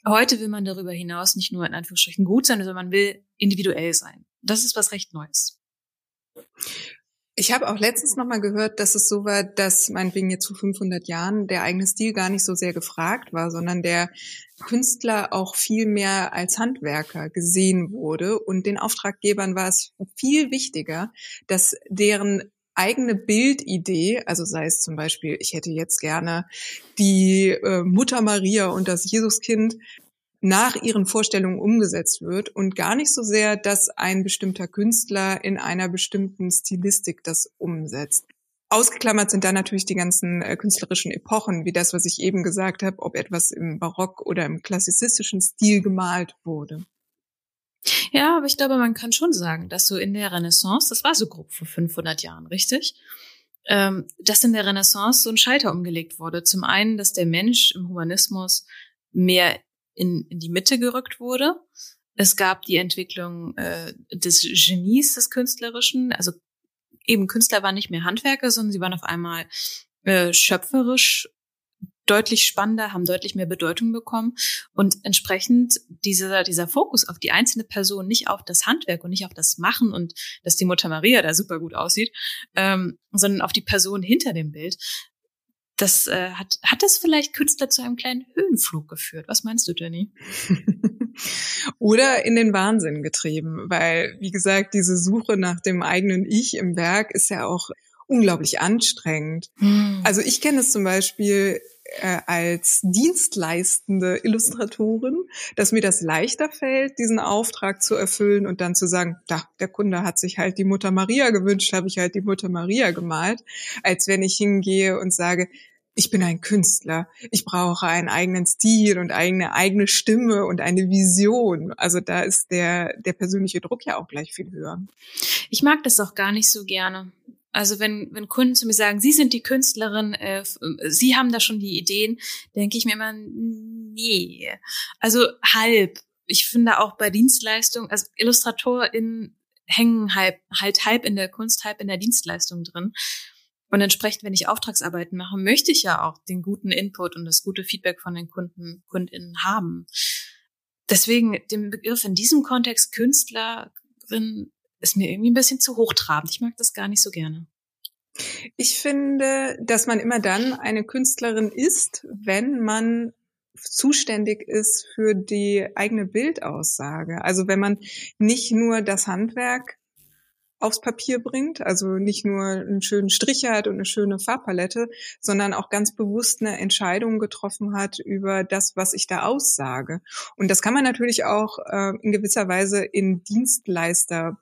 [0.08, 3.94] Heute will man darüber hinaus nicht nur in Anführungsstrichen gut sein, sondern man will individuell
[3.94, 4.26] sein.
[4.42, 5.60] Das ist was recht Neues.
[7.38, 10.54] Ich habe auch letztens noch mal gehört, dass es so war, dass meinetwegen jetzt zu
[10.54, 14.10] 500 Jahren der eigene Stil gar nicht so sehr gefragt war, sondern der
[14.66, 18.40] Künstler auch viel mehr als Handwerker gesehen wurde.
[18.40, 21.12] Und den Auftraggebern war es viel wichtiger,
[21.48, 22.44] dass deren
[22.74, 26.46] eigene Bildidee, also sei es zum Beispiel, ich hätte jetzt gerne
[26.98, 29.76] die äh, Mutter Maria und das Jesuskind
[30.46, 35.58] nach ihren Vorstellungen umgesetzt wird und gar nicht so sehr, dass ein bestimmter Künstler in
[35.58, 38.26] einer bestimmten Stilistik das umsetzt.
[38.70, 42.84] Ausgeklammert sind da natürlich die ganzen äh, künstlerischen Epochen, wie das, was ich eben gesagt
[42.84, 46.86] habe, ob etwas im Barock oder im klassizistischen Stil gemalt wurde.
[48.12, 51.14] Ja, aber ich glaube, man kann schon sagen, dass so in der Renaissance, das war
[51.14, 52.96] so grob vor 500 Jahren, richtig?
[53.68, 56.44] Ähm, dass in der Renaissance so ein Schalter umgelegt wurde.
[56.44, 58.66] Zum einen, dass der Mensch im Humanismus
[59.12, 59.60] mehr
[59.96, 61.56] in, in die Mitte gerückt wurde.
[62.16, 66.14] Es gab die Entwicklung äh, des Genies des Künstlerischen.
[66.14, 66.32] Also
[67.06, 69.46] eben Künstler waren nicht mehr Handwerker, sondern sie waren auf einmal
[70.04, 71.28] äh, schöpferisch
[72.06, 74.36] deutlich spannender, haben deutlich mehr Bedeutung bekommen
[74.74, 79.26] und entsprechend dieser, dieser Fokus auf die einzelne Person, nicht auf das Handwerk und nicht
[79.26, 82.12] auf das Machen und dass die Mutter Maria da super gut aussieht,
[82.56, 84.78] ähm, sondern auf die Person hinter dem Bild,
[85.78, 89.28] das äh, hat, hat das vielleicht Künstler zu einem kleinen Höhenflug geführt?
[89.28, 90.12] Was meinst du, Jenny?
[91.80, 96.76] Oder in den Wahnsinn getrieben, weil, wie gesagt, diese Suche nach dem eigenen Ich im
[96.76, 97.70] Werk ist ja auch
[98.08, 99.50] unglaublich anstrengend.
[99.58, 100.02] Hm.
[100.04, 105.16] Also ich kenne es zum Beispiel äh, als dienstleistende Illustratorin,
[105.56, 109.68] dass mir das leichter fällt, diesen Auftrag zu erfüllen und dann zu sagen, da, der
[109.68, 113.44] Kunde hat sich halt die Mutter Maria gewünscht, habe ich halt die Mutter Maria gemalt,
[113.84, 115.48] als wenn ich hingehe und sage,
[115.96, 120.90] ich bin ein Künstler, ich brauche einen eigenen Stil und eine eigene Stimme und eine
[120.90, 121.72] Vision.
[121.74, 124.82] Also da ist der, der persönliche Druck ja auch gleich viel höher.
[125.50, 127.12] Ich mag das auch gar nicht so gerne.
[127.56, 130.44] Also wenn, wenn Kunden zu mir sagen, Sie sind die Künstlerin, äh,
[130.90, 132.20] Sie haben da schon die Ideen,
[132.54, 134.50] denke ich mir immer, nee.
[135.00, 136.00] Also halb.
[136.26, 141.80] Ich finde auch bei Dienstleistungen, also IllustratorInnen hängen halb, halt halb in der Kunst, halb
[141.80, 142.92] in der Dienstleistung drin.
[143.70, 147.42] Und entsprechend, wenn ich Auftragsarbeiten mache, möchte ich ja auch den guten Input und das
[147.42, 149.86] gute Feedback von den Kunden, KundInnen haben.
[150.90, 154.52] Deswegen den Begriff in diesem Kontext Künstlerin
[154.86, 156.32] ist mir irgendwie ein bisschen zu hochtrabend.
[156.32, 157.48] Ich mag das gar nicht so gerne.
[158.56, 163.14] Ich finde, dass man immer dann eine Künstlerin ist, wenn man
[163.56, 167.24] zuständig ist für die eigene Bildaussage.
[167.24, 167.80] Also wenn man
[168.20, 169.78] nicht nur das Handwerk
[170.60, 174.88] aufs Papier bringt, also nicht nur einen schönen Strich hat und eine schöne Farbpalette,
[175.20, 180.02] sondern auch ganz bewusst eine Entscheidung getroffen hat über das, was ich da aussage.
[180.38, 184.38] Und das kann man natürlich auch äh, in gewisser Weise in Dienstleister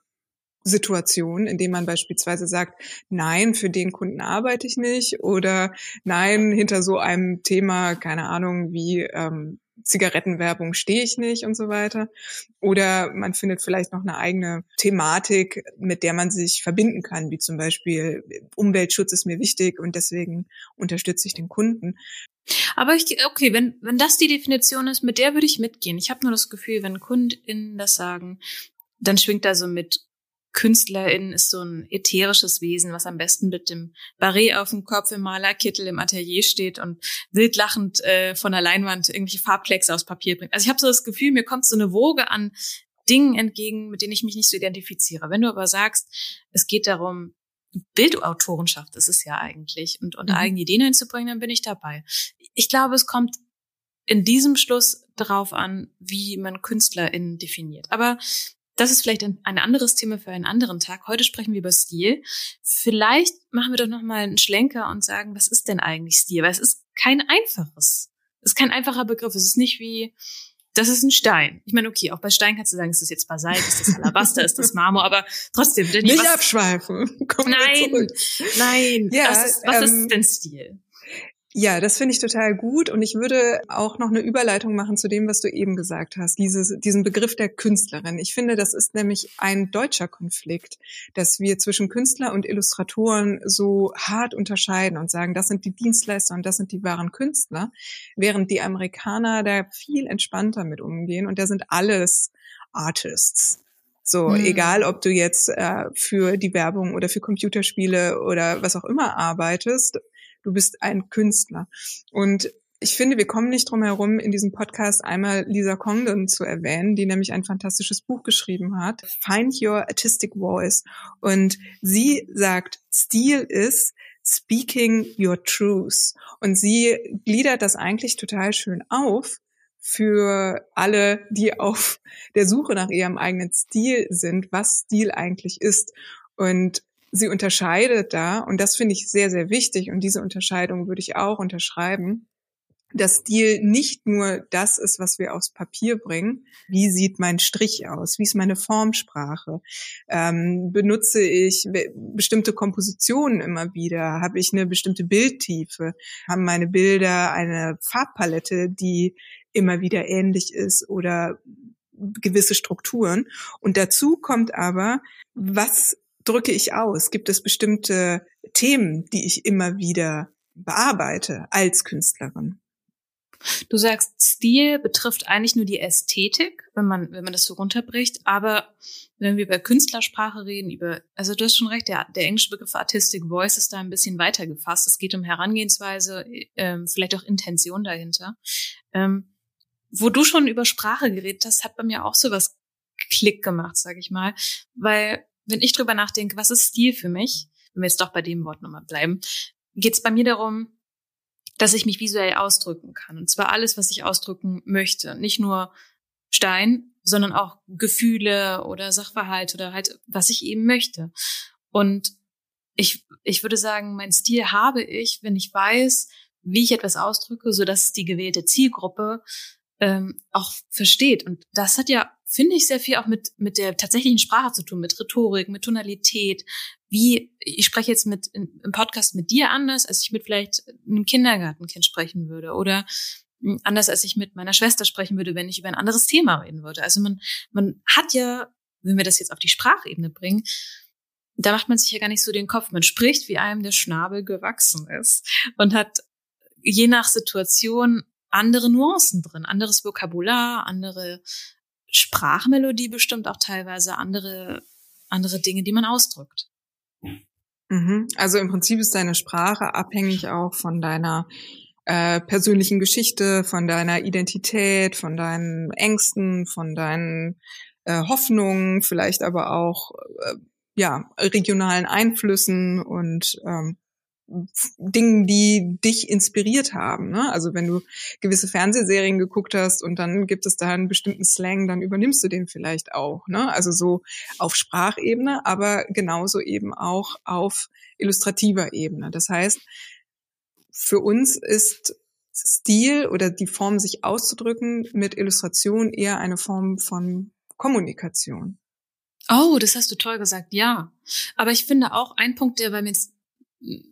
[0.64, 5.74] Situation, in dem man beispielsweise sagt, nein, für den Kunden arbeite ich nicht oder
[6.04, 11.68] nein, hinter so einem Thema, keine Ahnung, wie ähm, Zigarettenwerbung stehe ich nicht und so
[11.68, 12.08] weiter.
[12.60, 17.38] Oder man findet vielleicht noch eine eigene Thematik, mit der man sich verbinden kann, wie
[17.38, 18.24] zum Beispiel
[18.56, 20.46] Umweltschutz ist mir wichtig und deswegen
[20.76, 21.98] unterstütze ich den Kunden.
[22.76, 25.98] Aber ich, okay, wenn, wenn das die Definition ist, mit der würde ich mitgehen.
[25.98, 28.38] Ich habe nur das Gefühl, wenn KundInnen das sagen,
[29.00, 30.00] dann schwingt da so mit
[30.54, 35.10] Künstlerin ist so ein ätherisches Wesen, was am besten mit dem Barret auf dem Kopf
[35.10, 40.04] im Malerkittel im Atelier steht und wild lachend äh, von der Leinwand irgendwelche Farbklecks aus
[40.04, 40.54] Papier bringt.
[40.54, 42.52] Also ich habe so das Gefühl, mir kommt so eine Woge an
[43.10, 45.28] Dingen entgegen, mit denen ich mich nicht so identifiziere.
[45.28, 46.08] Wenn du aber sagst,
[46.52, 47.34] es geht darum,
[47.94, 50.36] Bildautorenschaft ist es ja eigentlich und, und mhm.
[50.36, 52.04] eigene Ideen einzubringen, dann bin ich dabei.
[52.54, 53.36] Ich glaube, es kommt
[54.06, 57.86] in diesem Schluss darauf an, wie man KünstlerInnen definiert.
[57.90, 58.18] Aber
[58.76, 61.06] das ist vielleicht ein, ein, anderes Thema für einen anderen Tag.
[61.06, 62.22] Heute sprechen wir über Stil.
[62.62, 66.42] Vielleicht machen wir doch noch mal einen Schlenker und sagen, was ist denn eigentlich Stil?
[66.42, 68.10] Weil es ist kein einfaches.
[68.40, 69.34] Es ist kein einfacher Begriff.
[69.34, 70.14] Es ist nicht wie,
[70.74, 71.62] das ist ein Stein.
[71.64, 73.96] Ich meine, okay, auch bei Stein kannst du sagen, ist das jetzt Basalt, ist das
[73.96, 75.90] Alabaster, ist das Marmor, aber trotzdem.
[75.92, 77.28] Denn nicht was, abschweifen.
[77.28, 78.08] Kommen nein,
[78.58, 79.10] nein.
[79.12, 80.78] Ja, was, ist, was ähm, ist denn Stil?
[81.56, 85.06] Ja, das finde ich total gut und ich würde auch noch eine Überleitung machen zu
[85.06, 88.18] dem, was du eben gesagt hast, dieses, diesen Begriff der Künstlerin.
[88.18, 90.80] Ich finde, das ist nämlich ein deutscher Konflikt,
[91.14, 96.34] dass wir zwischen Künstler und Illustratoren so hart unterscheiden und sagen, das sind die Dienstleister
[96.34, 97.70] und das sind die wahren Künstler,
[98.16, 102.32] während die Amerikaner da viel entspannter mit umgehen und da sind alles
[102.72, 103.60] Artists.
[104.02, 104.44] So, mhm.
[104.44, 109.16] egal ob du jetzt äh, für die Werbung oder für Computerspiele oder was auch immer
[109.16, 110.00] arbeitest,
[110.44, 111.68] du bist ein Künstler.
[112.12, 116.44] Und ich finde, wir kommen nicht drum herum, in diesem Podcast einmal Lisa Congdon zu
[116.44, 120.84] erwähnen, die nämlich ein fantastisches Buch geschrieben hat, Find Your Artistic Voice.
[121.20, 126.12] Und sie sagt, Stil ist Speaking Your Truth.
[126.40, 129.38] Und sie gliedert das eigentlich total schön auf
[129.80, 132.00] für alle, die auf
[132.34, 135.92] der Suche nach ihrem eigenen Stil sind, was Stil eigentlich ist.
[136.36, 136.82] Und
[137.14, 141.14] sie unterscheidet da, und das finde ich sehr, sehr wichtig, und diese Unterscheidung würde ich
[141.14, 142.26] auch unterschreiben,
[142.92, 146.46] dass Stil nicht nur das ist, was wir aufs Papier bringen.
[146.68, 148.18] Wie sieht mein Strich aus?
[148.18, 149.60] Wie ist meine Formsprache?
[150.08, 154.20] Ähm, benutze ich bestimmte Kompositionen immer wieder?
[154.20, 155.94] Habe ich eine bestimmte Bildtiefe?
[156.28, 159.16] Haben meine Bilder eine Farbpalette, die
[159.52, 161.40] immer wieder ähnlich ist oder
[161.92, 163.26] gewisse Strukturen?
[163.60, 165.00] Und dazu kommt aber,
[165.34, 167.10] was drücke ich aus?
[167.10, 172.58] Gibt es bestimmte Themen, die ich immer wieder bearbeite als Künstlerin?
[173.68, 178.20] Du sagst, Stil betrifft eigentlich nur die Ästhetik, wenn man, wenn man das so runterbricht.
[178.24, 178.74] Aber
[179.18, 182.74] wenn wir über Künstlersprache reden, über, also du hast schon recht, der, der englische Begriff
[182.74, 184.86] Artistic Voice ist da ein bisschen weiter gefasst.
[184.86, 186.24] Es geht um Herangehensweise,
[186.56, 188.36] ähm, vielleicht auch Intention dahinter.
[188.92, 189.34] Ähm,
[189.90, 192.56] wo du schon über Sprache geredet hast, hat bei mir auch so was
[193.10, 194.34] Klick gemacht, sag ich mal.
[194.74, 198.22] Weil wenn ich drüber nachdenke, was ist Stil für mich, wenn wir jetzt doch bei
[198.22, 199.20] dem Wort nochmal bleiben,
[199.74, 200.78] geht es bei mir darum,
[201.58, 203.18] dass ich mich visuell ausdrücken kann.
[203.18, 205.14] Und zwar alles, was ich ausdrücken möchte.
[205.16, 205.72] Nicht nur
[206.30, 211.12] Stein, sondern auch Gefühle oder Sachverhalte oder halt, was ich eben möchte.
[211.70, 212.12] Und
[212.74, 216.08] ich, ich würde sagen, mein Stil habe ich, wenn ich weiß,
[216.42, 219.22] wie ich etwas ausdrücke, so dass die gewählte Zielgruppe
[219.80, 221.24] ähm, auch versteht.
[221.24, 224.64] Und das hat ja finde ich, sehr viel auch mit, mit der tatsächlichen Sprache zu
[224.64, 226.44] tun, mit Rhetorik, mit Tonalität.
[226.88, 231.04] Wie, ich spreche jetzt mit, im Podcast mit dir anders, als ich mit vielleicht einem
[231.04, 232.86] Kindergartenkind sprechen würde oder
[233.40, 236.36] hm, anders, als ich mit meiner Schwester sprechen würde, wenn ich über ein anderes Thema
[236.40, 236.82] reden würde.
[236.82, 237.20] Also man,
[237.52, 240.42] man hat ja, wenn wir das jetzt auf die Sprachebene bringen,
[241.36, 242.72] da macht man sich ja gar nicht so den Kopf.
[242.72, 245.98] Man spricht, wie einem der Schnabel gewachsen ist und hat
[246.62, 251.22] je nach Situation andere Nuancen drin, anderes Vokabular, andere
[251.94, 254.62] Sprachmelodie bestimmt auch teilweise andere,
[255.08, 256.48] andere Dinge, die man ausdrückt.
[257.68, 258.08] Mhm.
[258.16, 261.28] Also im Prinzip ist deine Sprache abhängig auch von deiner
[261.86, 267.40] äh, persönlichen Geschichte, von deiner Identität, von deinen Ängsten, von deinen
[267.84, 269.92] äh, Hoffnungen, vielleicht aber auch
[270.24, 270.34] äh,
[270.76, 273.76] ja regionalen Einflüssen und ähm,
[274.26, 277.10] Dingen, die dich inspiriert haben.
[277.10, 277.30] Ne?
[277.30, 277.82] Also wenn du
[278.20, 282.28] gewisse Fernsehserien geguckt hast und dann gibt es da einen bestimmten Slang, dann übernimmst du
[282.28, 283.28] den vielleicht auch.
[283.28, 283.52] Ne?
[283.52, 284.02] Also so
[284.38, 289.10] auf Sprachebene, aber genauso eben auch auf illustrativer Ebene.
[289.10, 289.60] Das heißt,
[290.70, 291.96] für uns ist
[292.36, 298.58] Stil oder die Form, sich auszudrücken mit Illustration eher eine Form von Kommunikation.
[299.30, 300.92] Oh, das hast du toll gesagt, ja.
[301.36, 302.92] Aber ich finde auch ein Punkt, der bei mir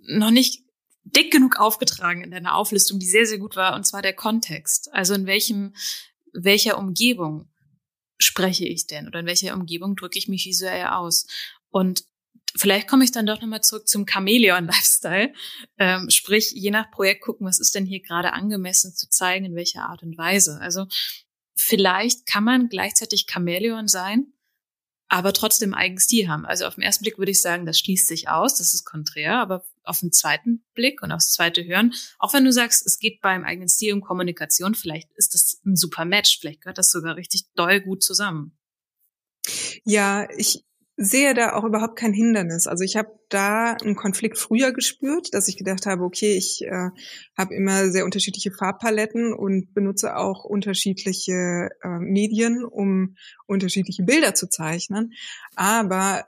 [0.06, 0.62] noch nicht
[1.04, 4.92] dick genug aufgetragen in deiner Auflistung, die sehr, sehr gut war, und zwar der Kontext.
[4.92, 5.74] Also in welchem,
[6.32, 7.48] welcher Umgebung
[8.18, 11.26] spreche ich denn oder in welcher Umgebung drücke ich mich visuell aus?
[11.70, 12.04] Und
[12.56, 15.32] vielleicht komme ich dann doch nochmal zurück zum Chameleon-Lifestyle.
[15.78, 19.54] Ähm, sprich, je nach Projekt gucken, was ist denn hier gerade angemessen zu zeigen, in
[19.56, 20.58] welcher Art und Weise.
[20.60, 20.86] Also
[21.56, 24.32] vielleicht kann man gleichzeitig Chameleon sein,
[25.12, 26.46] aber trotzdem eigenen Stil haben.
[26.46, 29.40] Also auf den ersten Blick würde ich sagen, das schließt sich aus, das ist konträr,
[29.40, 33.20] aber auf den zweiten Blick und aufs zweite Hören, auch wenn du sagst, es geht
[33.20, 37.16] beim eigenen Stil um Kommunikation, vielleicht ist das ein super Match, vielleicht gehört das sogar
[37.16, 38.56] richtig doll gut zusammen.
[39.84, 40.64] Ja, ich
[41.05, 42.66] sehe da auch überhaupt kein Hindernis.
[42.66, 46.90] Also ich habe da einen Konflikt früher gespürt, dass ich gedacht habe, okay, ich äh,
[47.36, 54.48] habe immer sehr unterschiedliche Farbpaletten und benutze auch unterschiedliche äh, Medien, um unterschiedliche Bilder zu
[54.48, 55.12] zeichnen.
[55.57, 56.24] Aber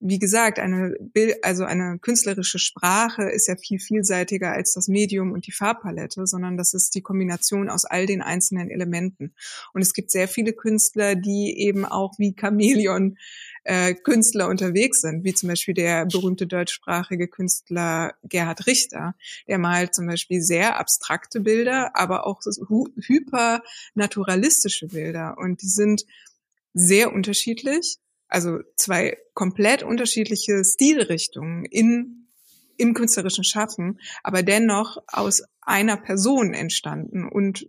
[0.00, 5.32] wie gesagt, eine Bild, also eine künstlerische Sprache ist ja viel vielseitiger als das Medium
[5.32, 9.34] und die Farbpalette, sondern das ist die Kombination aus all den einzelnen Elementen.
[9.74, 13.16] Und es gibt sehr viele Künstler, die eben auch wie Chamäleon
[13.68, 19.14] äh, Künstler unterwegs sind, wie zum Beispiel der berühmte deutschsprachige Künstler Gerhard Richter.
[19.46, 25.36] Der malt zum Beispiel sehr abstrakte Bilder, aber auch hypernaturalistische Bilder.
[25.36, 26.06] Und die sind
[26.72, 27.98] sehr unterschiedlich.
[28.26, 32.14] Also zwei komplett unterschiedliche Stilrichtungen in
[32.78, 37.68] im künstlerischen Schaffen, aber dennoch aus einer Person entstanden und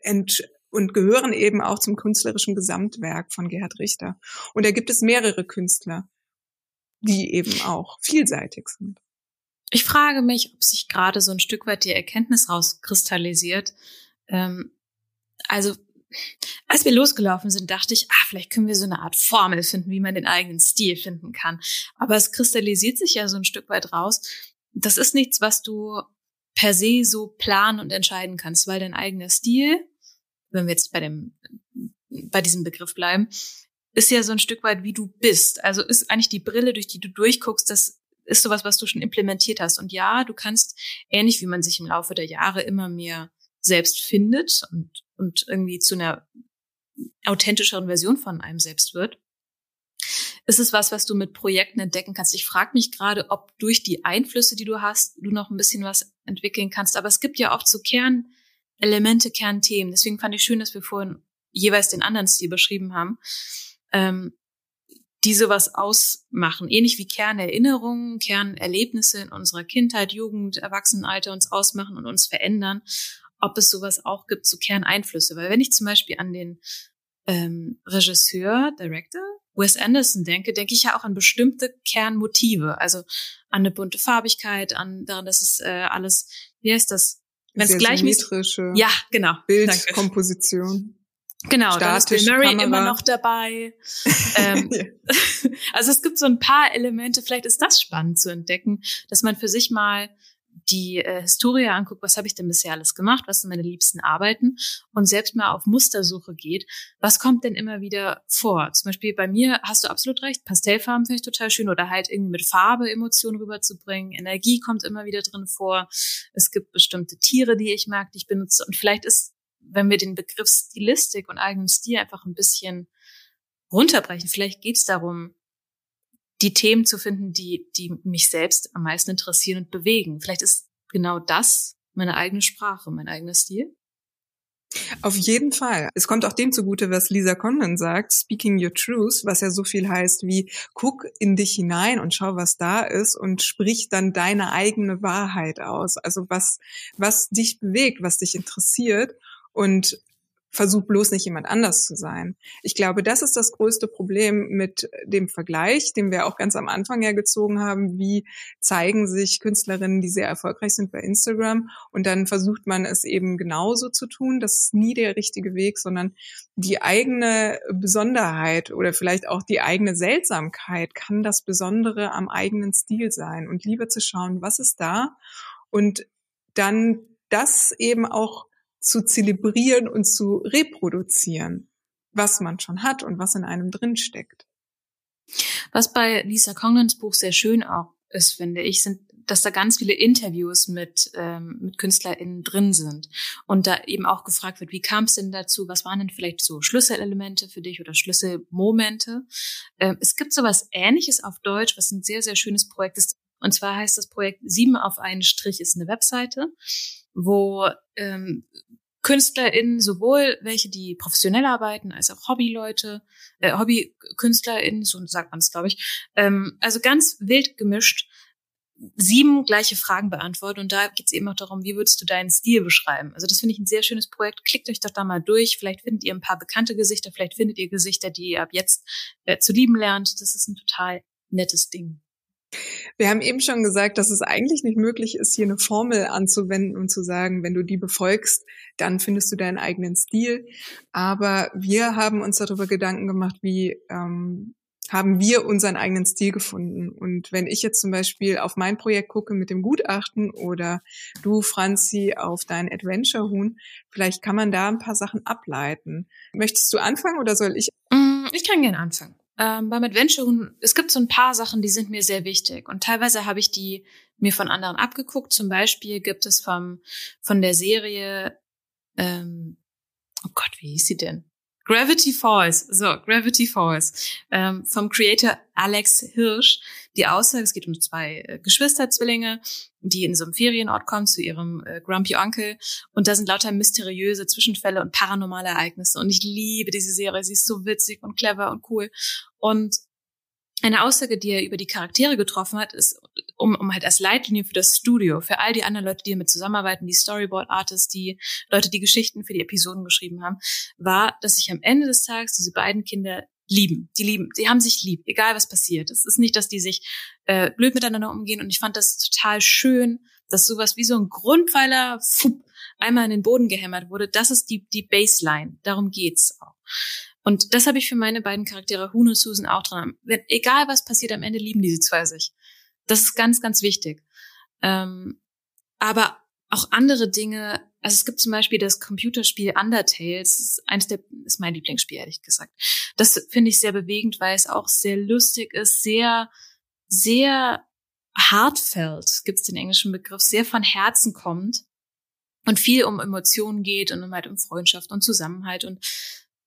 [0.00, 0.42] ent,
[0.72, 4.18] und gehören eben auch zum künstlerischen Gesamtwerk von Gerhard Richter.
[4.54, 6.08] Und da gibt es mehrere Künstler,
[7.02, 8.98] die eben auch vielseitig sind.
[9.70, 13.74] Ich frage mich, ob sich gerade so ein Stück weit die Erkenntnis rauskristallisiert.
[14.28, 14.72] Ähm,
[15.46, 15.76] also,
[16.68, 19.90] als wir losgelaufen sind, dachte ich, ah, vielleicht können wir so eine Art Formel finden,
[19.90, 21.60] wie man den eigenen Stil finden kann.
[21.96, 24.22] Aber es kristallisiert sich ja so ein Stück weit raus.
[24.72, 26.00] Das ist nichts, was du
[26.54, 29.86] per se so planen und entscheiden kannst, weil dein eigener Stil
[30.52, 31.36] wenn wir jetzt bei dem,
[32.08, 33.28] bei diesem Begriff bleiben,
[33.94, 35.62] ist ja so ein Stück weit, wie du bist.
[35.64, 39.02] Also ist eigentlich die Brille, durch die du durchguckst, das ist sowas, was du schon
[39.02, 39.78] implementiert hast.
[39.78, 40.78] Und ja, du kannst,
[41.10, 43.30] ähnlich wie man sich im Laufe der Jahre immer mehr
[43.60, 46.26] selbst findet und, und irgendwie zu einer
[47.24, 49.18] authentischeren Version von einem selbst wird,
[50.46, 52.34] ist es was, was du mit Projekten entdecken kannst.
[52.34, 55.84] Ich frage mich gerade, ob durch die Einflüsse, die du hast, du noch ein bisschen
[55.84, 56.96] was entwickeln kannst.
[56.96, 58.32] Aber es gibt ja oft so Kern,
[58.82, 59.92] Elemente, Kernthemen.
[59.92, 61.22] Deswegen fand ich schön, dass wir vorhin
[61.52, 63.18] jeweils den anderen Stil beschrieben haben,
[63.92, 64.32] ähm,
[65.24, 66.68] die sowas ausmachen.
[66.68, 72.82] Ähnlich wie Kernerinnerungen, Kernerlebnisse in unserer Kindheit, Jugend, Erwachsenenalter uns ausmachen und uns verändern.
[73.38, 75.36] Ob es sowas auch gibt, so Kerneinflüsse.
[75.36, 76.60] Weil wenn ich zum Beispiel an den
[77.28, 79.22] ähm, Regisseur, Director,
[79.54, 82.98] Wes Anderson denke, denke ich ja auch an bestimmte Kernmotive, also
[83.48, 86.28] an eine bunte Farbigkeit, an daran, dass es äh, alles,
[86.62, 87.21] wie heißt das,
[87.54, 88.26] wenn es gleichmäßig
[88.74, 89.34] ja genau.
[89.46, 90.94] Bildkomposition.
[91.48, 92.64] Genau da ist Bill Murray Kamera.
[92.64, 93.74] immer noch dabei.
[94.34, 94.70] Ähm,
[95.74, 99.36] also es gibt so ein paar Elemente vielleicht ist das spannend zu entdecken dass man
[99.36, 100.08] für sich mal
[100.68, 104.00] die äh, Historie anguckt, was habe ich denn bisher alles gemacht, was sind meine liebsten
[104.00, 104.56] Arbeiten
[104.92, 106.66] und selbst mal auf Mustersuche geht,
[107.00, 108.72] was kommt denn immer wieder vor?
[108.72, 112.10] Zum Beispiel bei mir hast du absolut recht, Pastellfarben finde ich total schön oder halt
[112.10, 115.88] irgendwie mit Farbe Emotionen rüberzubringen, Energie kommt immer wieder drin vor,
[116.32, 118.64] es gibt bestimmte Tiere, die ich mag, die ich benutze.
[118.66, 122.88] Und vielleicht ist, wenn wir den Begriff Stilistik und eigenen Stil einfach ein bisschen
[123.70, 125.34] runterbrechen, vielleicht geht es darum,
[126.42, 130.20] die Themen zu finden, die, die mich selbst am meisten interessieren und bewegen.
[130.20, 133.74] Vielleicht ist genau das meine eigene Sprache, mein eigener Stil.
[135.02, 135.90] Auf jeden Fall.
[135.94, 139.64] Es kommt auch dem zugute, was Lisa Condon sagt, speaking your truth, was ja so
[139.64, 144.14] viel heißt wie, guck in dich hinein und schau, was da ist und sprich dann
[144.14, 145.98] deine eigene Wahrheit aus.
[145.98, 146.58] Also was,
[146.96, 149.14] was dich bewegt, was dich interessiert
[149.52, 150.00] und
[150.52, 152.36] versuch bloß nicht jemand anders zu sein.
[152.62, 156.68] Ich glaube, das ist das größte Problem mit dem Vergleich, den wir auch ganz am
[156.68, 157.98] Anfang ja gezogen haben.
[157.98, 158.26] Wie
[158.60, 161.70] zeigen sich Künstlerinnen, die sehr erfolgreich sind bei Instagram?
[161.90, 164.40] Und dann versucht man es eben genauso zu tun.
[164.40, 166.14] Das ist nie der richtige Weg, sondern
[166.54, 173.10] die eigene Besonderheit oder vielleicht auch die eigene Seltsamkeit kann das Besondere am eigenen Stil
[173.10, 175.16] sein und lieber zu schauen, was ist da
[175.70, 176.06] und
[176.52, 176.98] dann
[177.30, 178.46] das eben auch
[178.82, 181.68] zu zelebrieren und zu reproduzieren,
[182.10, 184.46] was man schon hat und was in einem drin steckt.
[185.70, 189.78] Was bei Lisa Conglins Buch sehr schön auch ist, finde ich, sind, dass da ganz
[189.78, 193.08] viele Interviews mit, ähm, mit KünstlerInnen drin sind.
[193.46, 195.68] Und da eben auch gefragt wird, wie kam es denn dazu?
[195.68, 199.22] Was waren denn vielleicht so Schlüsselelemente für dich oder Schlüsselmomente?
[199.78, 203.16] Ähm, es gibt sowas ähnliches auf Deutsch, was ein sehr, sehr schönes Projekt ist.
[203.38, 206.52] Und zwar heißt das Projekt Sieben auf einen Strich ist eine Webseite
[207.14, 208.46] wo ähm,
[209.02, 213.02] KünstlerInnen, sowohl welche, die professionell arbeiten, als auch Hobbyleute,
[213.40, 218.08] äh, HobbykünstlerInnen, so sagt man es, glaube ich, ähm, also ganz wild gemischt,
[218.96, 222.30] sieben gleiche Fragen beantworten und da geht es eben auch darum, wie würdest du deinen
[222.30, 223.12] Stil beschreiben?
[223.14, 224.44] Also das finde ich ein sehr schönes Projekt.
[224.44, 225.56] Klickt euch doch da mal durch.
[225.58, 228.84] Vielleicht findet ihr ein paar bekannte Gesichter, vielleicht findet ihr Gesichter, die ihr ab jetzt
[229.24, 230.20] äh, zu lieben lernt.
[230.20, 232.00] Das ist ein total nettes Ding.
[232.98, 236.76] Wir haben eben schon gesagt, dass es eigentlich nicht möglich ist, hier eine Formel anzuwenden
[236.76, 238.44] und zu sagen, wenn du die befolgst,
[238.76, 240.46] dann findest du deinen eigenen Stil.
[240.92, 244.54] Aber wir haben uns darüber Gedanken gemacht, wie ähm,
[244.92, 246.90] haben wir unseren eigenen Stil gefunden.
[246.90, 250.82] Und wenn ich jetzt zum Beispiel auf mein Projekt gucke mit dem Gutachten oder
[251.22, 253.58] du, Franzi, auf dein Adventure-Huhn,
[253.90, 256.08] vielleicht kann man da ein paar Sachen ableiten.
[256.34, 257.68] Möchtest du anfangen oder soll ich?
[257.90, 259.14] Mm, ich kann gerne anfangen.
[259.42, 262.68] Ähm, beim Adventure, es gibt so ein paar Sachen, die sind mir sehr wichtig.
[262.68, 263.84] Und teilweise habe ich die
[264.16, 265.32] mir von anderen abgeguckt.
[265.32, 266.80] Zum Beispiel gibt es vom,
[267.20, 268.38] von der Serie,
[268.96, 269.56] ähm,
[270.24, 271.24] oh Gott, wie hieß sie denn?
[271.64, 276.60] Gravity Falls, so, Gravity Falls, ähm, vom Creator Alex Hirsch.
[276.96, 279.40] Die Aussage, es geht um zwei äh, Geschwisterzwillinge,
[279.80, 282.58] die in so einem Ferienort kommen zu ihrem äh, Grumpy Onkel.
[282.92, 285.98] Und da sind lauter mysteriöse Zwischenfälle und paranormale Ereignisse.
[285.98, 287.24] Und ich liebe diese Serie.
[287.24, 288.90] Sie ist so witzig und clever und cool.
[289.38, 289.76] Und
[290.62, 293.00] eine Aussage, die er über die Charaktere getroffen hat, ist,
[293.36, 296.30] um, um halt als Leitlinie für das Studio, für all die anderen Leute, die mit
[296.30, 300.36] zusammenarbeiten, die Storyboard-Artists, die Leute, die Geschichten für die Episoden geschrieben haben,
[300.78, 303.90] war, dass sich am Ende des Tages diese beiden Kinder lieben.
[303.98, 305.90] Die lieben, die haben sich lieb, egal was passiert.
[305.90, 306.86] Es ist nicht, dass die sich
[307.26, 308.40] äh, blöd miteinander umgehen.
[308.40, 312.44] Und ich fand das total schön, dass sowas wie so ein Grundpfeiler fupp,
[312.78, 314.08] einmal in den Boden gehämmert wurde.
[314.08, 315.58] Das ist die, die Baseline.
[315.62, 316.54] Darum geht's auch.
[317.22, 319.94] Und das habe ich für meine beiden Charaktere Huhn und Susan auch dran.
[320.02, 322.32] Wenn, egal was passiert, am Ende lieben diese zwei sich.
[322.86, 324.02] Das ist ganz, ganz wichtig.
[324.60, 325.20] Ähm,
[325.78, 330.86] aber auch andere Dinge, also es gibt zum Beispiel das Computerspiel Undertale, das ist eines
[330.86, 332.52] der, ist mein Lieblingsspiel, ehrlich gesagt.
[332.96, 336.30] Das finde ich sehr bewegend, weil es auch sehr lustig ist, sehr,
[336.88, 337.64] sehr
[338.16, 341.64] heartfelt, gibt es den englischen Begriff, sehr von Herzen kommt
[342.46, 345.84] und viel um Emotionen geht und um halt um Freundschaft und Zusammenhalt und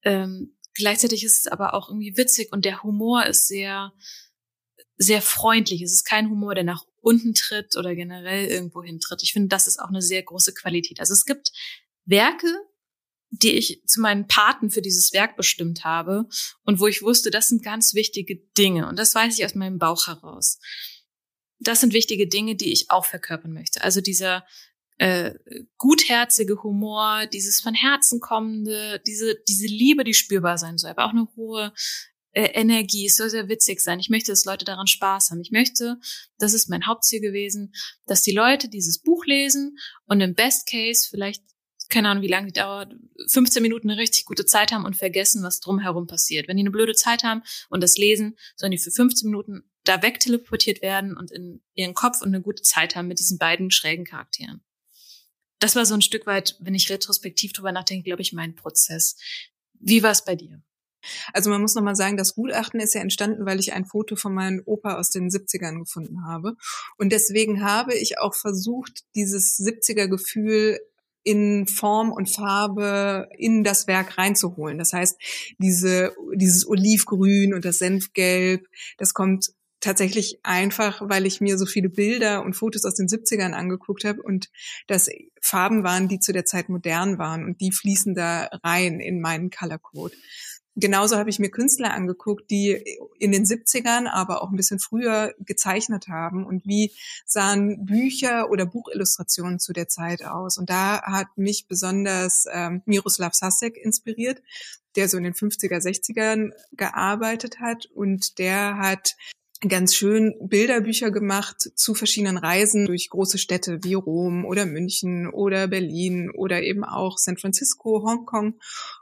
[0.03, 3.93] ähm, Gleichzeitig ist es aber auch irgendwie witzig und der Humor ist sehr,
[4.97, 5.81] sehr freundlich.
[5.81, 9.21] Es ist kein Humor, der nach unten tritt oder generell irgendwo hintritt.
[9.21, 10.99] Ich finde, das ist auch eine sehr große Qualität.
[10.99, 11.51] Also es gibt
[12.05, 12.47] Werke,
[13.29, 16.27] die ich zu meinen Paten für dieses Werk bestimmt habe
[16.63, 19.77] und wo ich wusste, das sind ganz wichtige Dinge und das weiß ich aus meinem
[19.77, 20.59] Bauch heraus.
[21.59, 23.83] Das sind wichtige Dinge, die ich auch verkörpern möchte.
[23.83, 24.43] Also dieser
[24.97, 25.33] äh,
[25.77, 31.11] gutherzige Humor, dieses von Herzen kommende, diese, diese Liebe, die spürbar sein soll, aber auch
[31.11, 31.71] eine hohe
[32.35, 33.07] äh, Energie.
[33.07, 33.99] Es soll sehr witzig sein.
[33.99, 35.41] Ich möchte, dass Leute daran Spaß haben.
[35.41, 35.97] Ich möchte,
[36.37, 37.73] das ist mein Hauptziel gewesen,
[38.05, 41.43] dass die Leute dieses Buch lesen und im Best Case vielleicht
[41.87, 42.95] keine Ahnung, wie lange die dauert,
[43.27, 46.47] 15 Minuten eine richtig gute Zeit haben und vergessen, was drumherum passiert.
[46.47, 50.01] Wenn die eine blöde Zeit haben und das lesen, sollen die für 15 Minuten da
[50.01, 54.03] wegteleportiert werden und in ihren Kopf und eine gute Zeit haben mit diesen beiden schrägen
[54.03, 54.63] Charakteren
[55.59, 59.17] das war so ein Stück weit, wenn ich retrospektiv drüber nachdenke, glaube ich, mein Prozess.
[59.73, 60.61] Wie war es bei dir?
[61.33, 64.33] Also man muss nochmal sagen, das Gutachten ist ja entstanden, weil ich ein Foto von
[64.33, 66.55] meinem Opa aus den 70ern gefunden habe.
[66.97, 70.79] Und deswegen habe ich auch versucht, dieses 70er-Gefühl
[71.23, 74.77] in Form und Farbe in das Werk reinzuholen.
[74.77, 75.17] Das heißt,
[75.57, 79.49] diese, dieses Olivgrün und das Senfgelb, das kommt
[79.85, 84.21] tatsächlich einfach, weil ich mir so viele Bilder und Fotos aus den 70ern angeguckt habe
[84.21, 84.49] und
[84.87, 85.09] das
[85.41, 89.51] Farben waren, die zu der Zeit modern waren und die fließen da rein in meinen
[89.51, 90.15] Color Code.
[90.77, 92.71] Genauso habe ich mir Künstler angeguckt, die
[93.17, 96.91] in den 70ern, aber auch ein bisschen früher gezeichnet haben und wie
[97.25, 100.57] sahen Bücher oder Buchillustrationen zu der Zeit aus.
[100.57, 104.41] Und da hat mich besonders ähm, Miroslav Sasek inspiriert,
[104.97, 109.15] der so in den 50er, 60ern gearbeitet hat und der hat
[109.69, 115.67] ganz schön Bilderbücher gemacht zu verschiedenen Reisen durch große Städte wie Rom oder München oder
[115.67, 118.55] Berlin oder eben auch San Francisco, Hongkong.